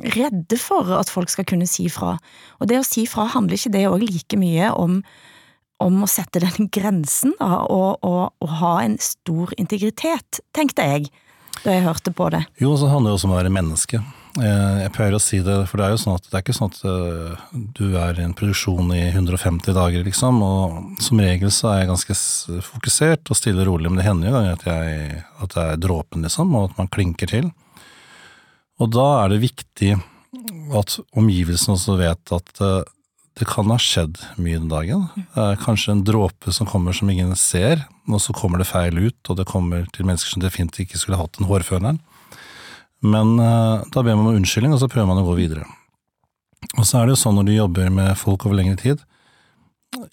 [0.00, 2.16] redde for at folk skal kunne si fra.
[2.60, 5.00] Og det å si fra handler ikke det òg like mye om,
[5.82, 11.12] om å sette den grensen, da, og, og, og ha en stor integritet, tenkte jeg,
[11.62, 12.42] da jeg hørte på det.
[12.60, 14.00] Jo, så handler det også om å være menneske.
[14.40, 16.56] Eh, Jeg pleier å si det, for det er jo sånn at det er ikke
[16.56, 17.42] sånn at eh,
[17.76, 21.90] du er i en produksjon i 150 dager, liksom, og som regel så er jeg
[21.92, 22.16] ganske
[22.70, 26.24] fokusert og stille og rolig, men det hender jo at, jeg, at det er dråpen,
[26.24, 27.52] liksom, og at man klinker til.
[28.80, 29.92] Og da er det viktig
[30.80, 32.80] at omgivelsene også vet at eh,
[33.38, 35.06] det kan ha skjedd mye den dagen.
[35.38, 39.20] Er kanskje en dråpe som kommer som ingen ser, og så kommer det feil ut,
[39.30, 42.02] og det kommer til mennesker som definitivt ikke skulle hatt den hårføneren.
[43.02, 45.64] Men eh, da ber man om unnskyldning, og så prøver man å gå videre.
[46.76, 49.02] Og så er det jo sånn når du jobber med folk over lengre tid.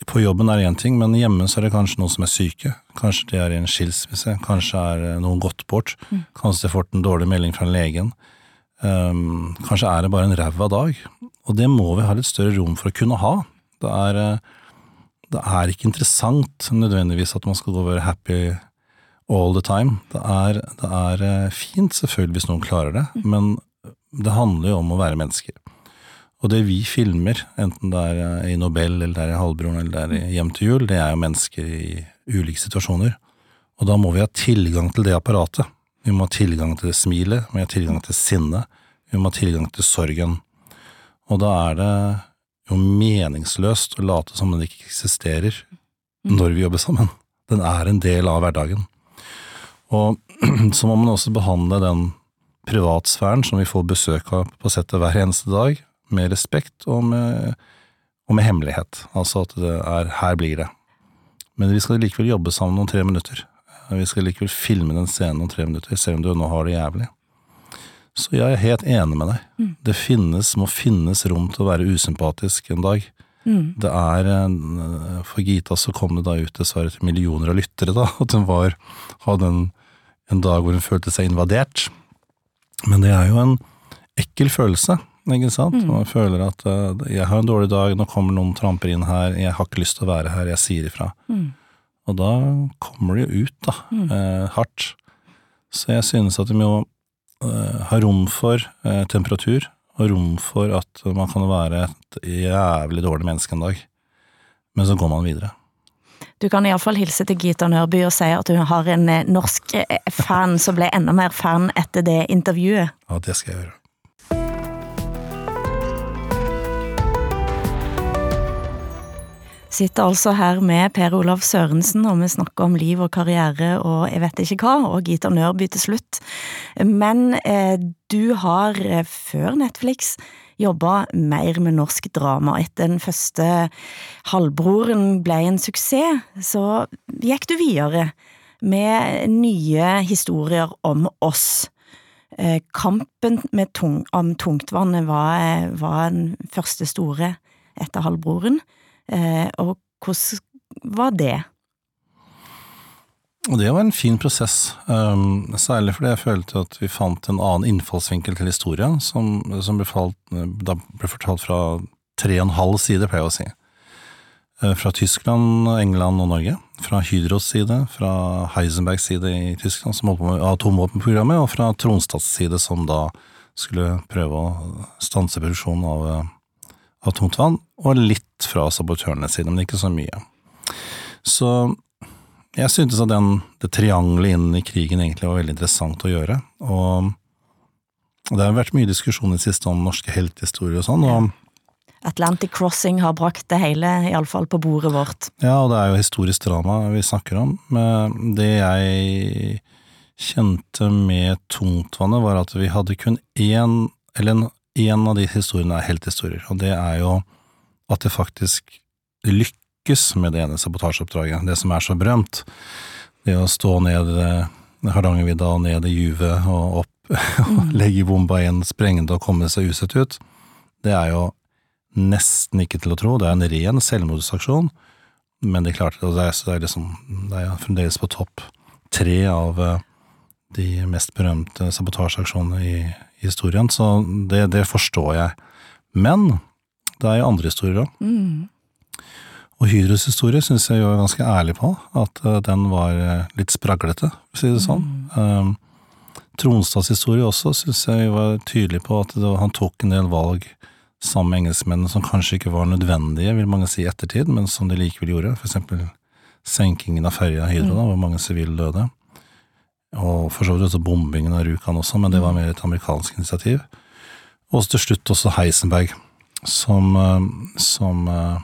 [0.09, 2.31] På jobben er det én ting, men hjemme så er det kanskje noen som er
[2.31, 2.73] syke.
[2.99, 5.95] Kanskje de er i en skilsmisse, kanskje er eh, noen gått bort.
[6.39, 8.13] Kanskje de har fått en dårlig melding fra legen.
[8.79, 10.99] Um, kanskje er det bare en ræva dag.
[11.49, 13.33] Og det må vi ha litt større rom for å kunne ha.
[13.81, 14.39] Det er, eh,
[15.33, 18.41] det er ikke interessant nødvendigvis at man skal gå og være happy
[19.29, 19.99] all the time.
[20.13, 23.57] Det er, det er eh, fint selvfølgelig hvis noen klarer det, men
[24.13, 25.57] det handler jo om å være mennesker.
[26.39, 29.81] Og det vi filmer, enten det er eh, i Nobel, eller det er i Halvbroren,
[29.81, 33.17] eller det er i Hjem til jul, det er jo mennesker i ulike situasjoner.
[33.79, 35.67] Og da må vi ha tilgang til det apparatet.
[36.05, 38.69] Vi må ha tilgang til det smilet, vi må ha tilgang til sinnet,
[39.11, 40.39] vi må ha tilgang til sorgen.
[41.29, 41.93] Og da er det
[42.69, 45.55] jo meningsløst å late som den ikke eksisterer
[46.29, 47.09] når vi jobber sammen.
[47.49, 48.85] Den er en del av hverdagen.
[49.93, 50.19] Og
[50.77, 52.07] så må man også behandle den
[52.69, 57.53] privatsfæren som vi får besøk av på settet hver eneste dag, med respekt og med,
[58.29, 59.05] og med hemmelighet.
[59.17, 60.69] Altså at det er her blir det.
[61.59, 63.43] Men vi skal likevel jobbe sammen om tre minutter.
[63.89, 66.77] Vi skal likevel filme den scenen om tre minutter, selv om du nå har det
[66.77, 67.09] jævlig.
[68.19, 69.47] Så jeg er helt enig med deg.
[69.87, 73.05] Det finnes, må finnes rom til å være usympatisk en dag.
[73.79, 74.27] Det er
[75.25, 78.45] For Gita så kom det da ut dessverre til millioner av lyttere, da, at hun
[78.49, 78.75] var,
[79.25, 79.61] hadde en,
[80.29, 81.87] en dag hvor hun følte seg invadert.
[82.87, 83.55] Men det er jo en
[84.19, 85.79] ekkel følelse, ikke sant?
[85.87, 89.37] Man føler at uh, jeg har en dårlig dag, nå kommer noen tramper inn her,
[89.39, 91.11] jeg har ikke lyst til å være her, jeg sier ifra.
[92.09, 92.31] Og da
[92.81, 93.73] kommer det jo ut, da,
[94.09, 94.93] eh, hardt.
[95.69, 96.81] Så jeg synes at vi må
[97.45, 99.67] eh, ha rom for eh, temperatur,
[99.99, 103.81] og rom for at man kan være et jævlig dårlig menneske en dag.
[104.77, 105.51] Men så går man videre.
[106.39, 109.75] Du kan iallfall hilse til Gita Nørby og si at hun har en eh, norsk
[110.15, 112.95] fan som ble enda mer fan etter det intervjuet.
[113.09, 113.78] Ja, det skal jeg gjøre.
[119.69, 124.07] Sitter altså her med Per Olav Sørensen, og vi snakker om liv og karriere og
[124.09, 126.19] jeg vet ikke hva, og Gita Nørby til slutt.
[126.81, 127.77] Men eh,
[128.09, 130.15] du har eh, før Netflix
[130.59, 132.57] jobba mer med norsk drama.
[132.57, 133.69] Etter den første
[134.33, 136.87] Halvbroren ble en suksess, så
[137.21, 138.09] gikk du videre
[138.65, 141.69] med nye historier om oss.
[142.41, 143.37] Eh, Kampen
[143.77, 147.35] tung, om tungtvannet var, eh, var den første store
[147.79, 148.59] etter Halvbroren.
[149.11, 151.37] Eh, og hvordan var det?
[153.49, 157.65] Det var en fin prosess, um, særlig fordi jeg følte at vi fant en annen
[157.65, 161.79] innfallsvinkel til historien, som, som ble, falt, ble fortalt fra
[162.19, 163.47] tre og en halv side, pleier jeg å si.
[164.61, 166.57] Eh, Fra Tyskland, England og Norge.
[166.83, 168.11] Fra Hydros side, fra
[168.55, 173.07] Heisenbergs side i Tyskland, som holdt på med atomvåpenprogrammet, og fra Tronstads side, som da
[173.59, 176.27] skulle prøve å stanse produksjonen av, eh,
[177.05, 180.23] av tungtvann, og litt fra sabotørenes side, men ikke så mye.
[181.23, 181.51] Så
[182.57, 186.39] jeg syntes at den, det triangelet inn i krigen egentlig var veldig interessant å gjøre,
[186.65, 187.13] og
[188.29, 191.29] det har vært mye diskusjon i det siste om norske heltehistorier og sånn, og
[192.07, 195.29] Atlantic Crossing har brakt det hele, iallfall på bordet vårt.
[195.43, 197.57] Ja, og det er jo historisk drama vi snakker om.
[197.73, 199.59] Men det jeg
[200.19, 204.47] kjente med Tungtvannet, var at vi hadde kun én, eller en,
[204.79, 207.19] én av de historiene er helthistorier, og det er jo
[207.89, 208.79] at det faktisk
[209.27, 212.43] lykkes med det ene sabotasjeoppdraget, det som er så berømt.
[213.27, 214.45] Det å stå ned eh,
[214.93, 216.95] Hardangervidda og ned i juvet og opp
[217.49, 220.19] og legge bomba inn, sprenge det og komme seg usett ut,
[220.85, 221.23] det er jo
[221.97, 223.17] nesten ikke til å tro.
[223.17, 224.69] Det er en ren selvmordsaksjon,
[225.49, 226.87] men de klarte det, og det er, det er liksom
[227.31, 228.43] Det er fremdeles på topp
[228.93, 229.85] tre av eh,
[230.57, 232.75] de mest berømte sabotasjeaksjonene i
[233.21, 233.99] historien, så
[234.29, 235.31] det, det forstår jeg.
[235.95, 236.39] Men
[236.99, 237.89] det er jo andre historier òg.
[239.59, 243.25] Og Hydros historie syns jeg jo er ganske ærlig på, at eh, den var eh,
[243.35, 244.85] litt spraglete, for å si det sånn.
[245.17, 245.49] Um,
[246.39, 250.07] Tronstads historie også syns jeg var tydelig på at det, var- han tok en del
[250.07, 250.45] valg
[251.03, 254.67] sammen med engelskmennene som kanskje ikke var nødvendige, vil mange si i ettertid, men som
[254.71, 255.35] de likevel gjorde.
[255.39, 255.83] For eksempel
[256.47, 258.87] senkingen av ferja Hydro, da, hvor mange sivile døde.
[259.97, 263.17] Og for så vidt også bombingen av Rjukan også, men det var mer et amerikansk
[263.17, 263.63] initiativ.
[264.53, 265.93] Og til slutt også Heisenberg,
[266.45, 267.25] som, eh,
[267.57, 268.37] som eh,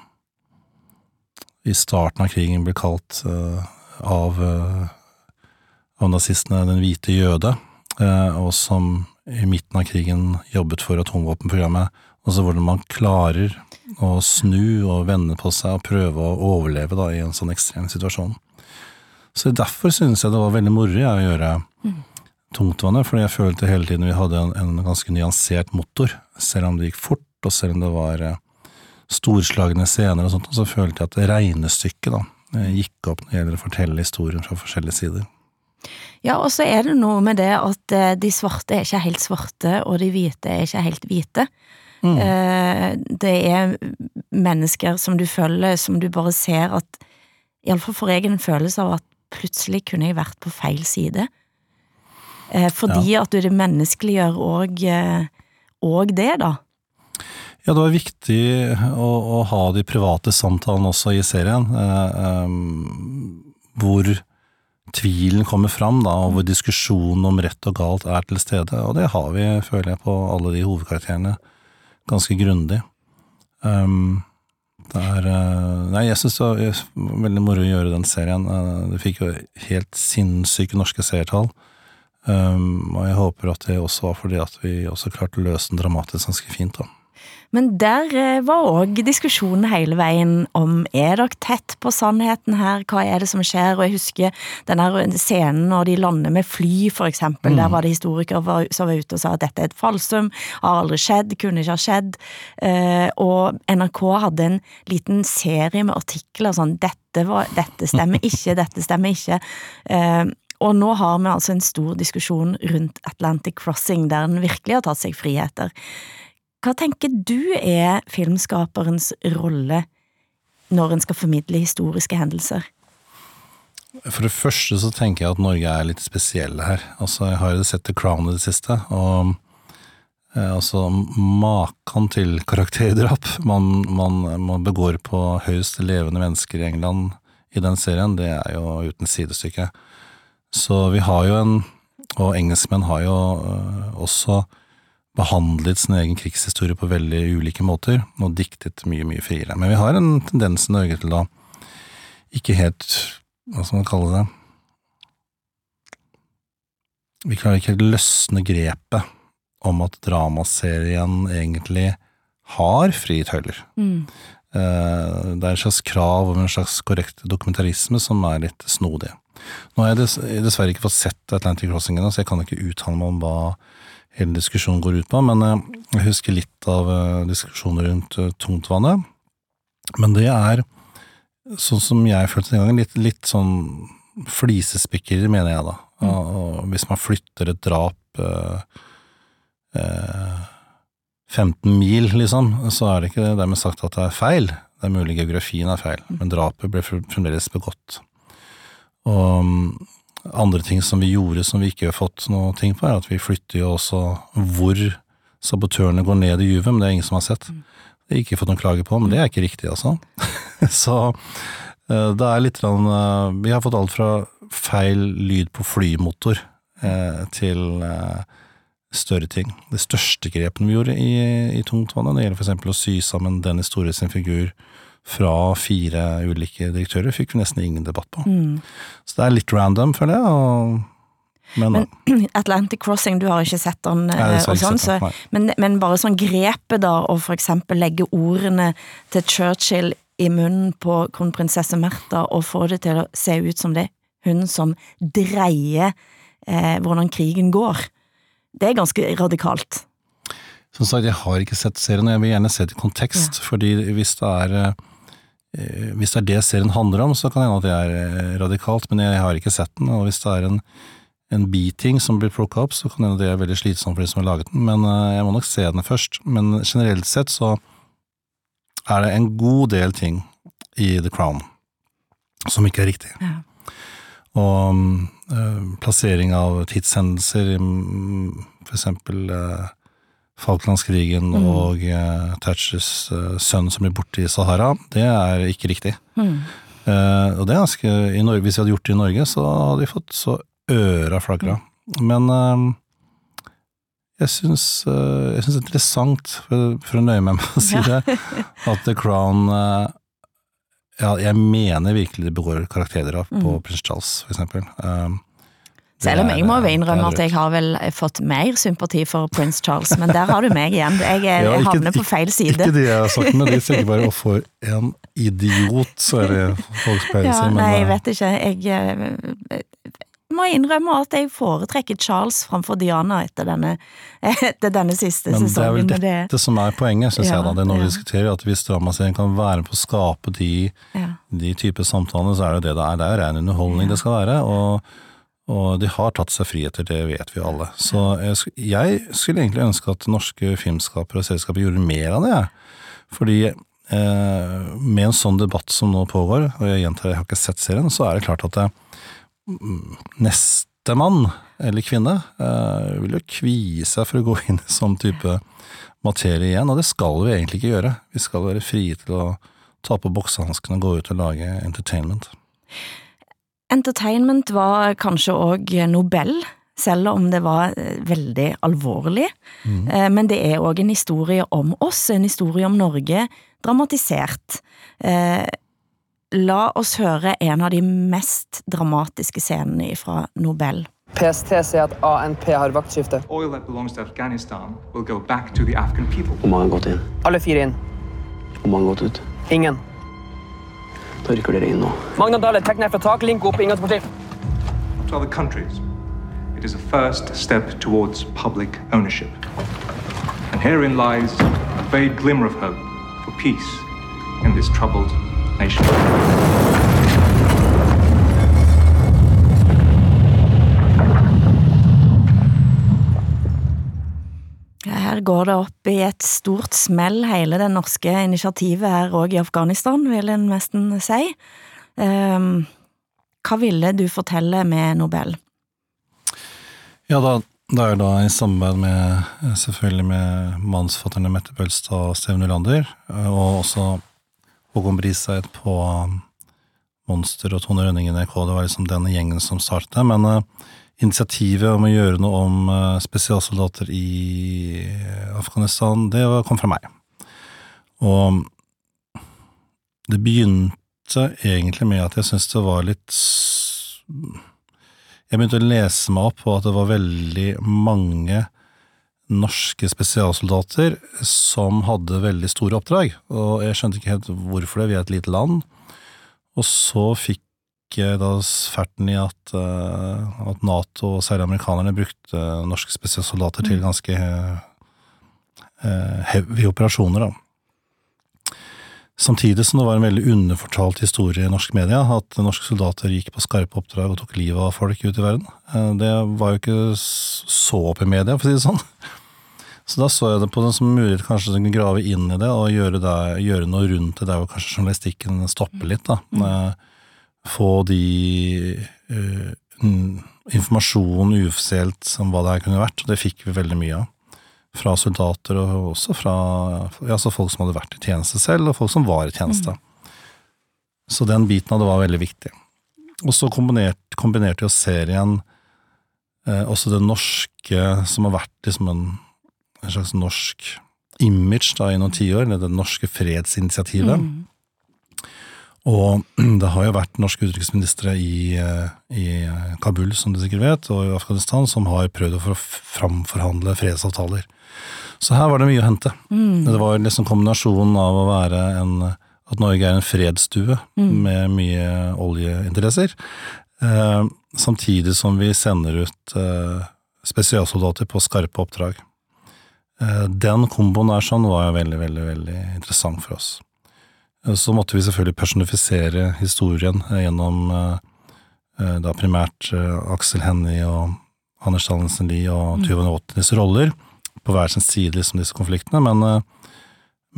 [1.65, 3.61] i starten av krigen ble kalt eh,
[4.01, 4.41] av,
[6.01, 7.53] av nazistene den hvite jøde,
[7.95, 11.93] og som i midten av krigen jobbet for atomvåpenprogrammet.
[12.27, 13.55] Altså hvordan man klarer
[14.03, 17.87] å snu og vende på seg og prøve å overleve da, i en sånn ekstrem
[17.89, 18.35] situasjon.
[19.35, 21.95] Så derfor synes jeg det var veldig moro å gjøre mm.
[22.55, 26.13] Tungtvannet, fordi jeg følte hele tiden vi hadde en, en, ganske nyansert motor.
[26.39, 28.37] Selv om det gikk fort, og selv om det var eh,
[29.11, 32.21] storslagne scener og sånt, så følte jeg at regnestykket da,
[32.55, 35.25] eh, gikk opp når det gjelder å fortelle historien fra forskjellige sider.
[36.23, 39.25] Ja, og så er det noe med det at eh, de svarte er ikke helt
[39.25, 41.47] svarte, og de hvite er ikke helt hvite.
[42.05, 42.19] Mm.
[43.17, 43.71] Det er
[44.29, 46.99] mennesker som du følger, som du bare ser at
[47.65, 49.05] Iallfall for egen følelse av at
[49.35, 51.27] plutselig kunne jeg vært på feil side.
[52.51, 53.23] Eh, fordi ja.
[53.25, 54.85] at du det menneskeliggjør òg
[55.85, 56.55] og det, da.
[57.65, 58.43] Ja, det var viktig
[58.93, 59.09] å,
[59.39, 62.51] å, ha de private samtalene også i serien, eh, eh,
[63.81, 64.11] hvor
[64.95, 68.83] tvilen kommer fram, da, og hvor diskusjonen om rett og galt er til stede.
[68.85, 71.33] Og det har vi, føler jeg, på alle de hovedkarakterene
[72.09, 72.79] ganske grundig.
[73.65, 74.21] Um,
[74.93, 78.45] det er eh, Nei, jeg syns det var veldig moro å gjøre den serien.
[78.51, 79.31] Eh, det fikk jo
[79.67, 81.49] helt sinnssyke norske seertall.
[82.25, 85.69] Um, og jeg håper at det også var fordi at vi også klarte å løse
[85.69, 86.79] den dramatisk ganske fint.
[86.79, 86.87] da.
[87.55, 92.83] Men der eh, var òg diskusjonen hele veien om er dere tett på sannheten her,
[92.89, 93.77] hva er det som skjer?
[93.77, 97.53] Og jeg husker den scenen når de lander med fly, for eksempel.
[97.55, 97.61] Mm.
[97.61, 100.31] Der var det historikere som var ute og sa at dette er et falsum,
[100.61, 102.19] har aldri skjedd, kunne ikke ha skjedd.
[102.65, 108.57] Eh, og NRK hadde en liten serie med artikler sånn dette, var, dette stemmer ikke,
[108.59, 109.39] dette stemmer ikke.
[109.87, 110.25] Eh,
[110.63, 114.85] og nå har vi altså en stor diskusjon rundt Atlantic Crossing, der den virkelig har
[114.87, 115.73] tatt seg friheter.
[116.63, 119.83] Hva tenker du er filmskaperens rolle
[120.73, 122.65] når en skal formidle historiske hendelser?
[124.03, 126.83] For det første så tenker jeg at Norge er litt spesielle her.
[126.99, 129.35] Altså, jeg har jo sett The Crown i det siste, og
[130.35, 137.13] eh, altså maken til karakterdrap man, man, man, begår på høyst levende mennesker i England
[137.55, 139.69] i den serien, det er jo uten sidestykke.
[140.55, 141.55] Så vi har jo en,
[142.19, 144.43] og engelskmenn har jo øh, også
[145.15, 149.55] behandlet sin egen krigshistorie på veldig ulike måter, og diktet mye, mye friere.
[149.57, 151.25] Men vi har en tendens i Norge til å
[152.35, 152.85] ikke helt
[153.53, 154.23] Hva skal man kalle det?
[157.29, 159.11] Vi klarer ikke helt løsne grepet
[159.65, 161.91] om at dramaserien egentlig
[162.57, 163.59] har frie tøyler.
[163.77, 164.07] Mm.
[164.55, 169.13] Eh, det er et slags krav om en slags korrekt dokumentarisme som er litt snodig.
[169.75, 172.97] Nå har jeg dessverre ikke fått sett Atlantic Crossing ennå, så jeg kan ikke uttale
[172.97, 173.37] meg om hva
[174.15, 175.65] hele diskusjonen går ut på, men eh,
[175.97, 179.05] jeg husker litt av eh, diskusjonen rundt eh, tungtvannet.
[180.01, 180.63] Men det er,
[181.61, 183.53] sånn som jeg følte den gangen, litt, litt sånn
[184.31, 185.77] flisespikkeri, mener jeg da.
[186.03, 186.71] Mm.
[186.73, 188.81] Hvis man flytter et drap eh,
[189.79, 190.43] eh,
[191.35, 194.49] 15 mil, liksom, så er det ikke dermed sagt at det er feil.
[194.49, 197.99] Det er mulig geografien er feil, men drapet ble fremdeles begått.
[199.09, 199.51] Og
[200.33, 203.09] andre ting som vi gjorde som vi ikke har fått noe ting på, er at
[203.09, 204.01] vi flytter jo også
[204.57, 204.81] hvor
[205.45, 207.45] sabotørene går ned i juvet, men det er ingen som har sett.
[207.45, 209.97] Det har ikke fått noen klage på, men det er ikke riktig, altså.
[210.83, 212.87] så eh, det er litt sånn
[213.43, 214.09] Vi har fått alt fra
[214.53, 216.39] feil lyd på flymotor
[216.81, 217.83] eh, til
[218.95, 219.51] større ting.
[219.71, 221.11] Det største grepen vi gjorde i,
[221.59, 224.53] i Tungtvannet, det gjelder eksempel å sy sammen Dennis Store sin figur
[225.05, 228.25] fra fire ulike direktører, fikk vi nesten ingen debatt på.
[228.25, 228.57] Mm.
[229.05, 230.33] Så det er litt random, føler jeg.
[230.33, 230.83] og
[231.61, 234.97] men, men, Atlantic Crossing, du har ikke sett den, nei, eh, og sånn, så,
[235.35, 238.71] men, men, bare sånn grepet, da, å eksempel legge ordene
[239.13, 243.75] til Churchill i munnen på kronprinsesse Märtha og få det til å se ut som
[243.75, 243.89] det
[244.25, 245.91] hun som dreier
[246.49, 247.83] eh, hvordan krigen går,
[248.57, 249.83] det er ganske radikalt.
[250.75, 253.37] Som sagt, jeg har ikke sett serien, og jeg vil gjerne se det i kontekst,
[253.37, 253.45] ja.
[253.45, 254.73] fordi hvis det er Eh,
[255.95, 258.35] hvis det er det serien handler om, så kan det hende at det er eh,
[258.41, 259.89] radikalt, men jeg har ikke sett den.
[259.93, 260.59] Og hvis det er en,
[261.35, 264.03] en biting som blir plukka opp, så kan det hende det er veldig slitsomt for
[264.03, 264.65] de som har laget den.
[264.67, 266.21] Men eh, jeg må nok se den først.
[266.25, 267.55] Men generelt sett så
[268.85, 270.23] er det en god del ting
[270.77, 271.41] i The Crown
[272.51, 273.11] som ikke er riktig.
[273.21, 273.39] Ja.
[274.35, 274.75] Og
[275.31, 277.55] øh, plassering av tidshendelser,
[278.67, 279.65] for eksempel øh,
[280.35, 281.45] Falklandskrigen mm.
[281.47, 285.93] og uh, Thatchers uh, sønn som blir borte i Sahara, det er ikke riktig.
[286.19, 286.41] Mm.
[286.85, 289.45] Uh, og det er ganske, i Norge, Hvis vi hadde gjort det i Norge, så
[289.47, 290.35] hadde vi fått så
[290.71, 291.59] øra flagra.
[291.95, 292.11] Mm.
[292.11, 292.75] Men
[294.19, 297.81] Jeg syns, jeg syns det er interessant, for, for å nøye meg med å si
[297.83, 297.99] det,
[298.71, 299.49] at The Crown
[301.01, 304.63] Ja, jeg mener virkelig det begår karakterdrap på prins Charles, for eksempel.
[304.79, 305.19] Um,
[306.05, 309.61] Selv om jeg må jo innrømme at jeg har vel fått mer sympati for prins
[309.65, 310.99] Charles, men der har du meg igjen.
[311.01, 312.57] Jeg, er- Ja, ikke- havner på feil side.
[312.59, 316.27] Ikke det jeg har sagt, men de tenker bare 'å, for en idiot', så er
[316.27, 317.53] det folk pleier å si.
[317.55, 318.29] Nei, jeg eh, vet ikke.
[318.45, 319.61] Jeg eh,
[320.33, 323.75] må innrømme at jeg foretrekker Charles framfor Diana etter denne,
[324.49, 327.45] etter denne siste Men det er vel dette det, som er poenget, syns Ja, jeg,
[327.47, 327.53] da.
[327.53, 330.51] Det er når vi diskuterer at hvis dramaserien kan være med på å skape de,
[330.97, 331.09] ja.
[331.29, 332.97] de typer samtaler, så er det det det er.
[332.99, 334.39] Det er jo ren underholdning det skal være.
[334.43, 334.95] Og,
[335.51, 337.67] og de har tatt seg friheter, det vet vi alle.
[337.77, 338.01] Så
[338.57, 342.39] jeg, skulle egentlig ønske at norske filmskapere og selskaper gjorde mer av det.
[343.13, 347.39] Fordi eh, med en sånn debatt som nå pågår, og jeg gjentar, jeg har ikke
[347.39, 348.67] sett serien, så er det klart at det,
[349.51, 351.27] mm, neste mann
[351.61, 355.37] eller kvinne eh, vil jo kvie seg for å gå inn i sånn type
[356.05, 357.95] materie igjen, og det skal vi egentlig ikke gjøre.
[358.17, 359.23] Vi skal være frie til å
[359.85, 362.31] ta på boksehanskene og gå ut og lage entertainment.
[363.75, 366.31] Entertainment var kanskje òg Nobel,
[366.79, 369.27] selv om det var eh, veldig alvorlig.
[369.67, 369.83] Mm.
[370.15, 373.27] Men det er òg en historie om oss, en historie om Norge,
[373.63, 374.61] dramatisert.
[375.03, 375.45] Eh,
[376.35, 380.81] La oss høre en av de mest dramatiske scenene fra Nobel.
[381.15, 383.21] PST sier at ANP har vaktskifte.
[383.29, 386.35] Oil that belongs to Afghanistan will go back to the Afghan people.
[386.41, 386.99] Hvor mange har gått inn?
[387.23, 387.75] Alle fire inn.
[388.59, 389.21] Hvor mange har gått ut?
[389.51, 389.79] Ingen.
[391.25, 391.89] Da dere inn nå.
[392.21, 394.03] Magnadale, tekn ned fra tak, link opp, inngangsportil.
[395.09, 395.79] To other countries,
[396.55, 399.31] it is a first step towards public ownership.
[400.51, 402.77] And herein lies a vague glimmer of hope
[403.25, 403.69] for peace
[404.43, 405.11] in this troubled
[405.59, 406.74] nation.
[415.15, 419.39] Her går det opp i et stort smell, hele det norske initiativet her òg i
[419.39, 421.29] Afghanistan, vil en nesten si.
[421.95, 422.65] Um,
[423.47, 425.37] hva ville du fortelle med Nobel?
[427.07, 427.37] Ja, da,
[427.71, 432.83] det er det da i samarbeid med selvfølgelig med mannsfatterne Mette Bølstad og Steven Ulander,
[433.07, 433.87] og også
[434.75, 436.19] Håkon Briseid på um,
[437.07, 440.67] Monster og Tone Rønning i NRK, det var liksom den gjengen som startet, men eh,
[441.03, 444.83] initiativet om å gjøre noe om eh, spesialsoldater i
[445.35, 446.87] Afghanistan, det kom fra meg.
[448.05, 448.43] Og
[450.11, 453.13] det begynte egentlig med at jeg syntes det var litt
[455.25, 458.43] Jeg begynte å lese meg opp på at det var veldig mange
[459.25, 464.97] norske spesialsoldater som hadde veldig store oppdrag, og jeg skjønte ikke helt hvorfor det, vi
[464.99, 465.63] er et lite land.
[466.55, 467.41] Og så fikk
[467.93, 468.41] da
[468.73, 474.15] ferten i at, eh, at Nato, og særlig amerikanerne, brukte norske spesialsoldater til ganske
[475.85, 477.31] uh, heavy operasjoner, da.
[479.15, 483.29] Samtidig som det var en veldig underfortalt historie i norsk media, at norske soldater gikk
[483.31, 485.45] på skarpe oppdrag og tok livet av folk ute i verden.
[485.71, 488.81] Eh, Det var jo ikke så opp i media, for å si det sånn.
[489.85, 492.49] Så da så jeg det på den som mulighet kanskje å grave inn i det,
[492.49, 493.15] og gjøre, det,
[493.45, 496.19] gjøre noe rundt det der hvor kanskje journalistikken stopper litt, da.
[496.35, 496.71] Eh,
[497.45, 498.01] Få de
[499.11, 500.23] uh, mm,
[500.55, 504.11] informasjon uoffisielt om hva det her kunne vært, og det fikk vi veldig mye av
[504.75, 506.35] fra soldater, og også fra
[506.99, 509.75] ja, altså folk som hadde vært i tjeneste selv, og folk som var i tjeneste.
[511.11, 512.51] Så den biten av det var veldig viktig.
[513.23, 515.37] Og så kombinert, kombinerte jo serien
[516.47, 519.05] eh, også det norske, som har vært liksom en,
[519.83, 520.73] en slags norsk
[521.23, 524.19] image da, i noen tiår, det, det norske fredsinitiativet.
[525.85, 526.23] Og
[526.61, 529.25] det har jo vært norske utenriksministre i, eh, i
[529.83, 534.47] Kabul, som du sikkert vet, og i Afghanistan, som har prøvd å framforhandle fredsavtaler.
[535.23, 536.11] Så her var det mye å hente.
[536.65, 538.97] Det var liksom kombinasjonen av å være en
[539.45, 543.11] At Norge er en fredsstue med mye oljeinteresser,
[543.77, 544.23] eh,
[544.57, 546.87] samtidig som vi sender ut eh,
[547.21, 548.97] spesialsoldater på skarpe oppdrag.
[550.01, 553.59] Eh, den komboen der sånn var veldig, veldig, veldig interessant for oss.
[554.45, 559.69] Eh, Så måtte vi selvfølgelig personifisere historien eh, gjennom eh, da primært
[560.11, 561.13] Aksel Hennie og
[561.65, 563.93] Anders Danielsen Lie og Tuva Novotnys roller,
[564.43, 566.43] på hver sin side liksom disse konfliktene, men,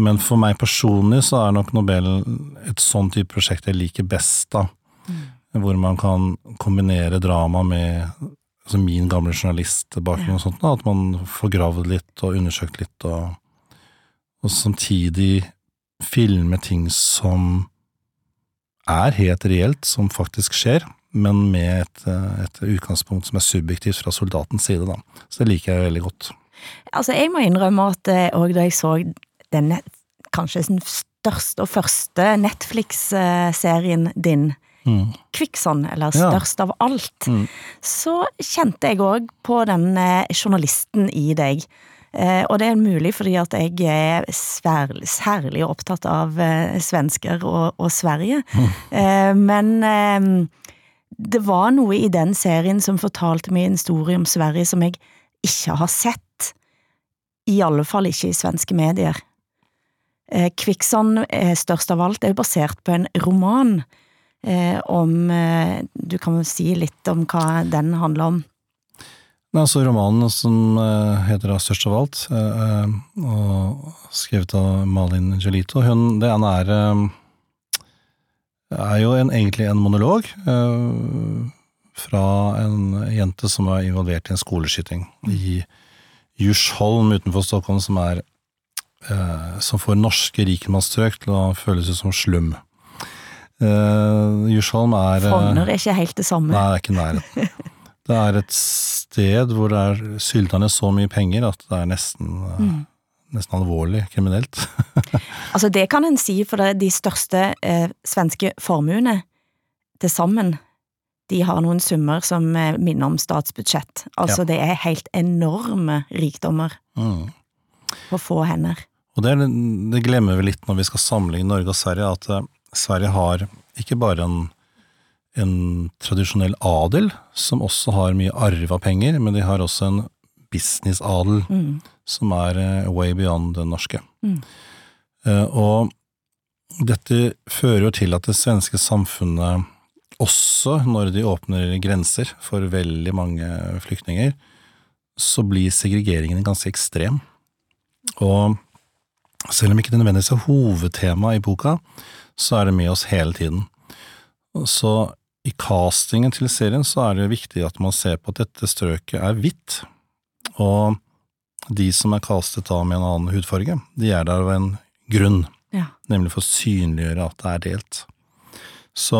[0.01, 2.09] men for meg personlig så er nok Nobel
[2.67, 4.65] et sånn type prosjekt jeg liker best, da.
[5.53, 8.09] Hvor man kan kombinere drama med
[8.65, 13.07] altså min gamle journalistbakgrunn og sånt, da, at man får gravd litt og undersøkt litt,
[13.07, 13.37] og,
[14.41, 15.45] og samtidig
[16.03, 17.67] filme ting som
[18.87, 20.85] er helt reelt, som faktisk skjer,
[21.17, 22.03] men med et,
[22.45, 24.95] et utgangspunkt som er subjektivt fra soldatens side, da.
[25.29, 26.29] Så det liker jeg veldig godt.
[26.93, 28.93] Altså, jeg må innrømme at òg da jeg så
[29.53, 29.81] denne
[30.35, 34.53] kanskje den største og første Netflix-serien din,
[34.87, 35.09] Mm.
[35.35, 36.29] Kvikksand, eller Ja.
[36.31, 37.47] Størst av alt, Mm.
[37.81, 41.65] så kjente jeg òg på den eh, journalisten i deg.
[42.13, 47.43] Eh, og det er mulig fordi at jeg er særlig, særlig opptatt av eh, svensker
[47.45, 48.43] og, og Sverige.
[48.91, 50.47] Eh, men
[51.17, 54.95] det var noe i den serien som fortalte meg en historie om Sverige som jeg
[55.45, 56.51] ikke har sett.
[57.47, 59.17] I alle fall ikke i svenske medier.
[60.31, 63.83] Eh, Kvikksånd, eh, størst av alt, er jo basert på en roman
[64.43, 65.29] eh, om
[65.93, 68.43] Du kan jo si litt om hva den handler om?
[69.55, 75.81] Altså romanen som eh, heter Størst av alt, eh, eh, og skrevet av Malin Gelito.
[75.85, 76.71] Hun, det er,
[78.75, 80.27] er jo en, egentlig en monolog
[81.97, 82.23] fra
[82.61, 85.61] en jente som er involvert i en skoleskyting i
[86.37, 88.21] Djursholm utenfor Stockholm, som er
[89.63, 92.51] som får norske rikmannsstrøk til å føles ut som slum.
[93.57, 96.51] Uh, er Frogner er ikke helt det samme.
[96.53, 97.47] Nei, det er ikke nærheten.
[98.07, 101.89] Det er et sted hvor det er sylta ned så mye penger at det er
[101.91, 102.85] nesten, eh, Mm.
[103.35, 104.55] nesten alvorlig kriminelt.
[105.53, 109.23] Altså, det kan en si, for det er de største eh, svenske formuene
[109.99, 110.57] til sammen,
[111.29, 114.05] de har noen summer som eh, minner om statsbudsjett.
[114.17, 114.49] Altså, Ja.
[114.51, 117.31] det er helt enorme rikdommer Mm.
[118.09, 118.75] på få hender.
[119.17, 119.33] Og det,
[119.91, 122.41] det glemmer vi litt når vi skal sammenligne Norge og Sverige, at eh,
[122.75, 123.47] Sverige har
[123.79, 124.49] ikke bare en,
[125.37, 129.99] en tradisjonell adel, som også har mye arva penger, men de har også en
[130.51, 131.81] businessadel Mm.
[132.05, 133.99] som er eh, way beyond den norske.
[134.23, 134.41] Mm.
[135.25, 135.91] Eh, Og
[136.85, 139.65] dette fører jo til at det svenske samfunnet,
[140.19, 143.47] også når de åpner grenser for veldig mange
[143.81, 144.33] flyktninger,
[145.17, 147.19] så blir segregeringen ganske ekstrem.
[148.21, 148.57] Og
[149.51, 151.77] selv om ikke det nødvendigvis er hovedtema i boka,
[152.37, 153.65] så er det med oss hele tiden.
[154.65, 155.11] Så
[155.47, 159.21] i castingen til serien så er det viktig at man ser på at dette strøket
[159.23, 159.81] er hvitt,
[160.59, 160.97] og
[161.71, 164.67] de som er castet da med en annen hudfarge, de er der av en
[165.11, 165.45] grunn,
[165.75, 165.85] Ja.
[166.09, 168.03] nemlig for å synliggjøre at det er delt.
[168.95, 169.19] Så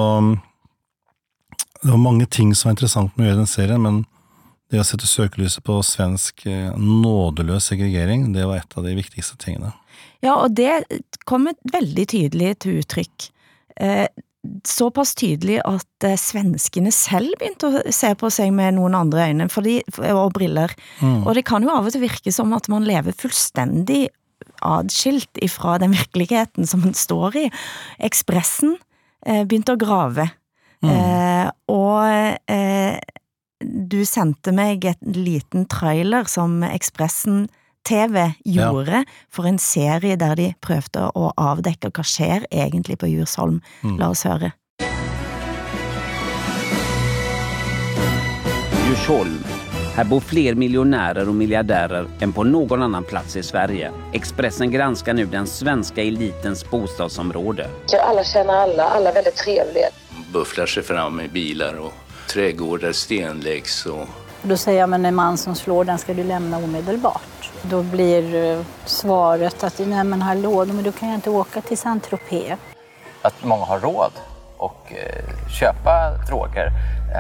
[1.84, 4.06] det var mange ting som var interessant med å gjøre den serien, men
[4.72, 9.38] det å sette søkelyset på svensk eh, nådeløs segregering, det var et av de viktigste
[9.40, 9.72] tingene.
[10.24, 10.84] Ja, og det
[11.30, 13.30] kom veldig tydelig til uttrykk.
[14.68, 19.50] Såpass tydelig at eh, svenskene selv begynte å se på seg med noen andre øyne
[19.52, 19.80] fordi,
[20.12, 20.74] og briller.
[21.02, 21.26] Mm.
[21.26, 24.08] Og det kan jo av og til virke som at man lever fullstendig
[24.66, 27.46] adskilt ifra den virkeligheten som man står i.
[28.04, 28.76] Ekspressen
[29.26, 30.30] eh, begynte å grave.
[30.86, 32.98] Eh, og eh,
[33.60, 37.48] du sendte meg et liten trailer som Ekspressen
[37.88, 43.62] TV gjorde for en serie der de prøvde å avdekke hva skjer egentlig på Djursholm.
[43.84, 43.98] Mm.
[44.02, 44.52] La oss høre.
[48.88, 49.44] Djursholm.
[49.96, 53.92] Här bor fler miljonärer och miljardärer än på någon annan plats i Sverige.
[54.14, 57.70] Expressen granskar nu den svenska elitens bostadsområde.
[58.04, 59.88] Alla känner alla, alla är väldigt trevliga.
[60.34, 61.94] bufflar sig fram i bilar och
[62.30, 64.08] trädgårdar stenläggs och
[64.42, 67.37] Då säger jag, men en man som slår den ska du lämna omedelbart.
[67.62, 71.78] Då blir eh, svaret att, nej men hallå, men då kan jag inte åka till
[71.78, 72.58] Saint-Tropez.
[73.22, 74.12] att många har råd
[74.58, 74.94] och
[75.50, 76.72] kjøpe köpa droger.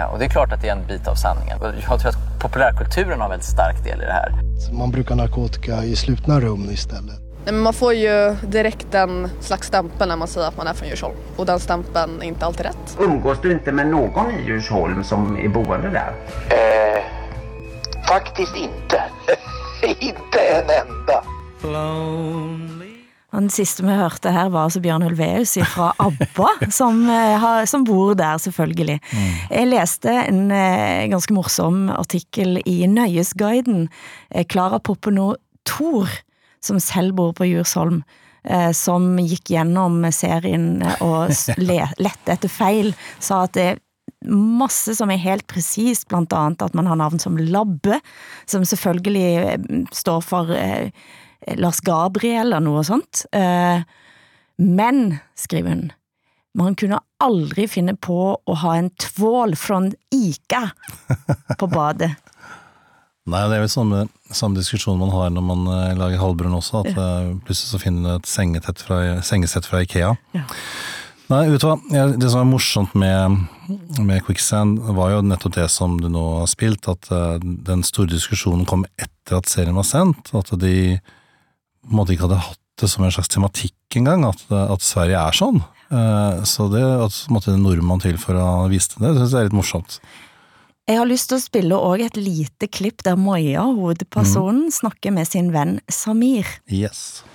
[0.05, 1.57] og och det är klart att det är en bit av sanningen.
[1.61, 4.31] Jag tror att populärkulturen har en väldigt stark del i det här.
[4.73, 7.15] Man brukar narkotika i slutna rum istället.
[7.45, 7.53] stedet.
[7.53, 11.15] man får ju direkt en slags stämpel när man säger att man är från Djursholm.
[11.35, 12.97] Och den stämpeln är inte alltid rätt.
[12.99, 16.13] Umgås du inte med någon i Djursholm som är boende där?
[16.49, 17.03] Eh,
[18.07, 19.03] faktiskt inte.
[19.83, 21.21] inte en enda.
[23.37, 27.65] Og den siste vi hørte her var altså Bjørn Ulveus fra ABBA, som, eh, har,
[27.65, 28.99] som bor der selvfølgelig.
[29.51, 33.89] Jeg leste en eh, ganske morsom artikkel i Nøyesguiden.
[34.31, 35.35] Eh, Klara Poppeno
[35.67, 36.07] Thor,
[36.63, 38.01] som selv bor på Djursholm,
[38.43, 41.29] eh, som gikk gjennom serien og
[42.07, 43.69] lette etter feil, sa at det
[44.25, 47.99] masse som er helt presist, blant annet at man har navn som Labbe,
[48.49, 50.89] som selvfølgelig eh, står for eh,
[51.59, 53.25] Lars Gabriel eller noe sånt.
[53.35, 53.83] Eh,
[54.57, 55.85] men, skriver hun,
[56.57, 60.63] man kunne aldri finne på å ha en tvål fra Ica
[61.59, 62.15] på badet.
[63.27, 66.85] Nei, det er vel samme, samme diskusjon man har når man eh, lager halvbrun også,
[66.85, 70.13] at eh, plutselig så finner du et sengetett fra, sengesett fra Ikea.
[71.27, 71.75] Nei, vet du hva,
[72.15, 73.41] det som er morsomt med,
[73.99, 78.13] med Quicksand var jo nettopp det som du nå har spilt, at eh, den store
[78.13, 82.63] diskusjonen kom etter at serien var sendt, at de på en måte ikke hadde hatt
[82.79, 85.59] det som en slags tematikk engang, at, at Sverige er sånn.
[85.91, 89.41] Eh, så det at måtte en nordmann til for å vise det, det syns jeg
[89.41, 89.99] er litt morsomt.
[90.87, 95.27] Jeg har lyst til å spille òg et lite klipp der Maja, hovedpersonen, snakker med
[95.27, 96.47] sin venn Samir.
[96.71, 97.25] Yes.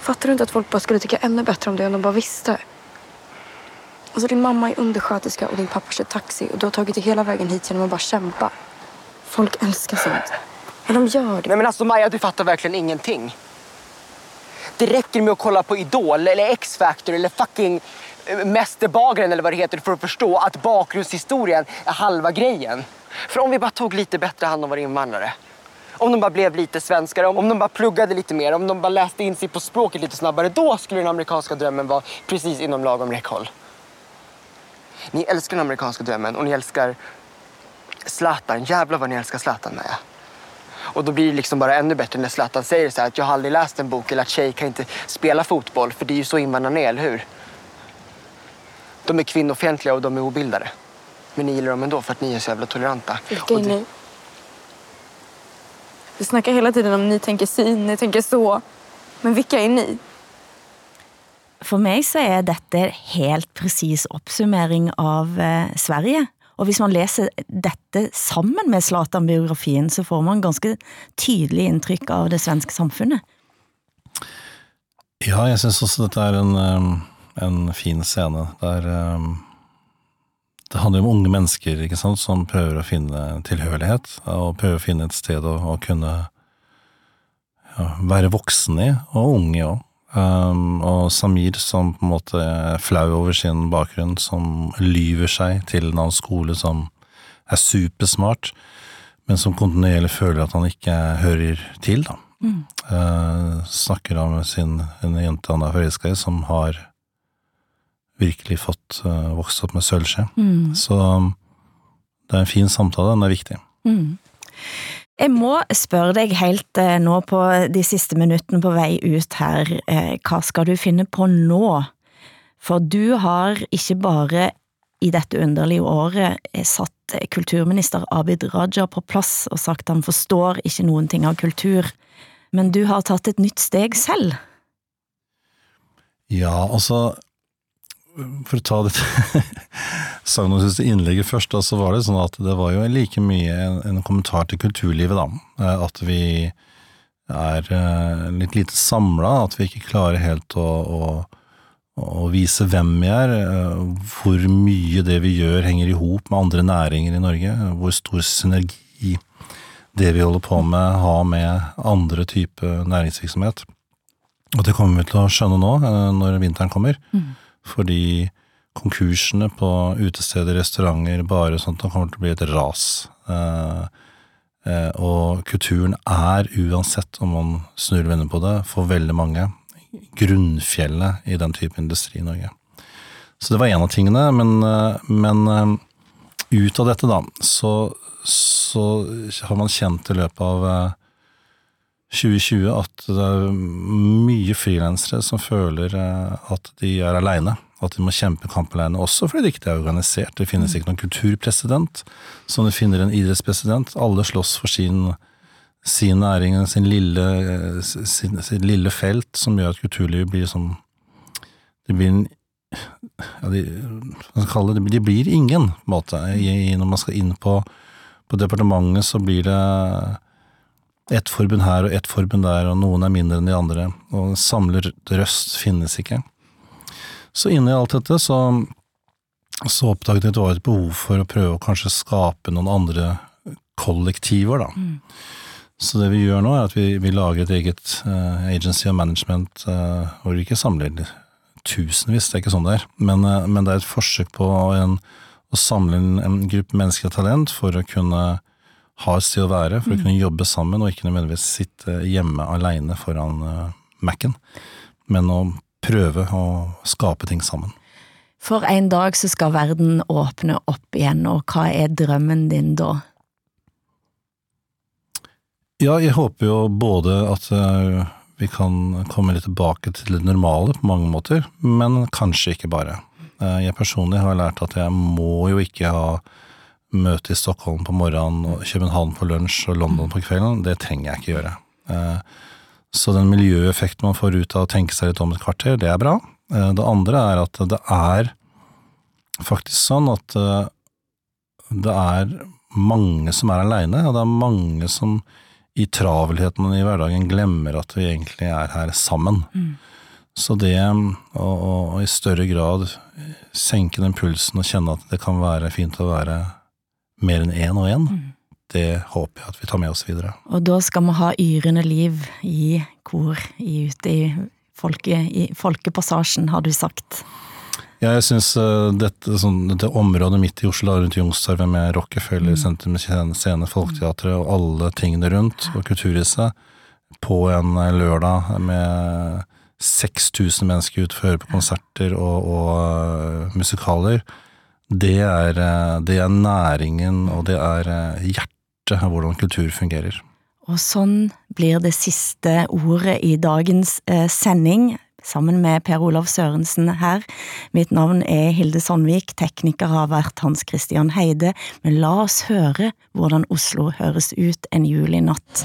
[0.00, 2.16] Fatter du ikke at folk bare skulle tykke enda bedre om det om de bare
[2.16, 2.56] visste?
[4.12, 7.04] Alltså din mamma är undersköterska och din pappa kör taxi och du har tagit dig
[7.04, 8.50] hela vägen hit genom att bara kämpa.
[9.24, 10.32] Folk älskar sånt.
[10.86, 11.48] Ja, de gör det.
[11.48, 13.36] Nej men alltså Maja, du fattar verkligen ingenting.
[14.76, 17.80] Det räcker med att kolla på Idol eller X-Factor eller fucking
[18.26, 22.84] eh, Mästerbagaren eller vad det heter för att förstå att bakgrundshistorien är halva grejen.
[23.28, 25.32] För om vi bara tog lite bättre hand om våra invandrare.
[25.92, 28.88] Om de bara blev lite svenskare, om de bara pluggade lite mer, om de bara
[28.88, 30.48] läste in sig på språket lite snabbare.
[30.48, 33.50] Då skulle den amerikanska drömmen vara precis inom lagom räckhåll.
[35.10, 36.96] Ni älskar den amerikanska drömmen och ni älskar
[38.06, 38.64] Zlatan.
[38.64, 39.98] Jävlar vad ni älskar Zlatan, Maja.
[40.78, 43.24] Och då blir det liksom bara ännu bättre när Zlatan säger så här att jag
[43.24, 46.18] har aldrig läst en bok eller att tjejer kan inte spela fotboll för det är
[46.18, 47.24] ju så invandrarna är, eller hur?
[49.04, 50.68] De är kvinnofientliga och de är obildade.
[51.34, 53.18] Men ni gillar dem ändå för att ni är så jävla toleranta.
[53.28, 53.84] Vilka är ni?
[56.18, 58.60] Vi snackar hela tiden om ni tänker si, ni tänker så.
[59.20, 59.98] Men vilka är ni?
[61.64, 66.26] For meg så er dette helt presis oppsummering av eh, Sverige.
[66.58, 70.74] Og hvis man leser dette sammen med Zlatan-biografien, så får man ganske
[71.18, 73.22] tydelig inntrykk av det svenske samfunnet.
[75.26, 76.88] Ja, jeg syns også dette er en, um,
[77.42, 78.48] en fin scene.
[78.62, 79.36] Der um,
[80.68, 85.06] det handler om unge mennesker sant, som prøver å finne tilhørighet, og prøver å finne
[85.08, 86.12] et sted å, å kunne
[87.78, 89.84] ja, være voksen i, og unge òg.
[90.16, 95.66] Um, og Samir som på en måte er flau over sin bakgrunn, som lyver seg
[95.68, 96.86] til en annen skole, som
[97.48, 98.52] er supersmart,
[99.28, 102.16] men som kontinuerlig føler at han ikke hører til, da.
[102.38, 102.60] Mm.
[102.88, 106.78] Uh, snakker om sin, en jente han er forelska i, som har
[108.18, 110.24] virkelig fått uh, vokst opp med sølvskje.
[110.38, 110.72] Mm.
[110.78, 111.32] Så um,
[112.28, 113.58] det er en fin samtale, den er viktig.
[113.88, 114.16] Mm.
[115.18, 117.40] Jeg må spørre deg helt eh, nå på
[117.74, 121.80] de siste minuttene på vei ut her, eh, hva skal du finne på nå?
[122.62, 124.44] For du har ikke bare
[125.02, 126.94] i dette underlige året eh, satt
[127.34, 131.88] kulturminister Abid Raja på plass og sagt han forstår ikke noen ting av kultur,
[132.54, 134.36] men du har tatt et nytt steg selv.
[136.30, 137.16] Ja, altså
[138.18, 139.42] For å ta dette
[140.28, 143.78] sagnomsuste innlegget først, da, så var det sånn at det var jo like mye en,
[143.86, 145.28] en kommentar til kulturlivet, da.
[145.62, 146.22] Eh, At vi
[147.28, 151.12] er eh, litt lite samla, at vi ikke klarer helt å, å,
[152.00, 153.80] å vise hvem vi er, eh,
[154.18, 158.24] hvor mye det vi gjør henger i hop med andre næringer i Norge, hvor stor
[158.26, 159.16] synergi
[159.98, 163.64] det vi holder på med har med andre typer næringsvirksomhet.
[164.56, 165.72] Og det kommer vi til å skjønne nå,
[166.16, 166.96] når vinteren kommer.
[167.12, 167.34] Mm.
[167.68, 168.28] Fordi
[168.78, 172.84] konkursene på utesteder, restauranter, barer og sånt, det kommer til å bli et ras.
[173.30, 173.82] Eh,
[174.68, 179.48] eh, og kulturen er, uansett om man snur og vender på det, for veldig mange,
[180.20, 182.52] grunnfjellet i den type industri i Norge.
[183.40, 185.78] Så det var en av tingene, men, eh, men
[186.50, 187.72] ut av dette, da, så,
[188.24, 188.84] så
[189.48, 190.94] har man kjent i løpet av
[192.08, 197.58] 2020 at det er mye frilansere som føler eh, at de er aleine.
[197.84, 200.34] At de må kjempe kamp aleine, også fordi det ikke er organisert.
[200.38, 202.02] Det finnes ikke noen kulturpresident
[202.50, 203.92] som det finner en idrettspresident.
[204.00, 205.12] Alle slåss for sin,
[205.86, 210.76] sin næring, sin lille, eh, sin, sin lille felt, som gjør at kulturlivet blir som
[211.88, 212.26] Det blir en
[213.40, 216.18] ja, de, det, de blir ingen, på en måte.
[216.36, 217.62] I, når man skal inn på,
[218.28, 219.60] på departementet, så blir det
[221.10, 224.34] ett forbund her og ett forbund der, og noen er mindre enn de andre, og
[224.40, 226.20] samler røst finnes ikke.
[227.32, 228.38] Så inni alt dette så,
[229.64, 232.70] så oppdaget jeg at det var et behov for å prøve å kanskje skape noen
[232.72, 233.12] andre
[233.78, 234.96] kollektiver, da.
[235.78, 238.96] Så det vi gjør nå, er at vi, vi lager et eget uh, agency og
[238.98, 241.04] management uh, hvor vi ikke samler
[241.68, 244.48] tusenvis, det er ikke sånn det er, men, uh, men det er et forsøk på
[244.74, 244.96] en,
[245.54, 248.24] å samle en, en gruppe mennesker og talent for å kunne
[249.04, 250.02] ha et sted å være, for å Mm.
[250.02, 253.72] kunne jobbe sammen og ikke nødvendigvis sitte hjemme aleine foran uh,
[254.02, 254.34] Mac-en,
[255.08, 255.40] men å
[255.84, 256.44] prøve å
[256.84, 257.70] skape ting sammen.
[258.38, 263.00] For en dag så skal verden åpne opp igjen, og hva er drømmen din da?
[265.78, 268.06] Ja, jeg håper jo både at eh,
[268.38, 272.96] vi kan komme litt tilbake til det normale på mange måter, men kanskje ikke bare.
[273.38, 276.06] Eh, jeg personlig har lært at jeg må jo ikke ha
[276.94, 281.12] møte i Stockholm på morgenen, og København på lunsj og London på kvelden, det trenger
[281.12, 281.54] jeg ikke gjøre.
[281.92, 282.20] Eh,
[282.96, 285.90] så den miljøeffekten man får ut av å tenke seg litt om et kvarter, det
[285.92, 286.16] er bra.
[286.52, 288.32] Eh, det andre er at det er
[289.44, 290.70] faktisk sånn at eh,
[291.68, 292.32] det er
[292.78, 295.20] mange som er aleine, og det er mange som
[295.78, 299.44] i travelheten i hverdagen glemmer at vi egentlig er her sammen.
[299.52, 299.76] Mm.
[300.38, 302.86] Så det å, å i større grad
[303.54, 306.38] senke den pulsen og kjenne at det kan være fint å være
[307.24, 308.06] mer enn én og én,
[308.72, 310.34] det håper jeg at vi tar med oss videre.
[310.52, 314.22] Og da skal vi ha yrende liv i kor i, ute i,
[314.76, 317.22] folke, i Folkepassasjen, har du sagt.
[317.98, 318.52] Ja, jeg syns
[319.00, 324.52] dette, sånn, dette området midt i Oslo, rundt Youngstorget med Rockefeller Sentrum Scene, Folketeatret og
[324.54, 326.54] alle tingene rundt, og Kulturhuset,
[327.24, 329.46] på en lørdag med
[329.82, 334.22] 6000 mennesker ute for å høre på konserter og, og uh, musikaler,
[334.88, 340.22] det er, uh, det er næringen, og det er uh, hjertet hvordan kultur fungerer.
[340.68, 346.90] Og sånn blir det siste ordet i dagens eh, sending, sammen med Per Olav Sørensen
[347.00, 347.24] her.
[347.72, 352.92] Mitt navn er Hilde Sandvik, tekniker har vært Hans Christian Heide, men la oss høre
[353.16, 355.64] hvordan Oslo høres ut en julinatt.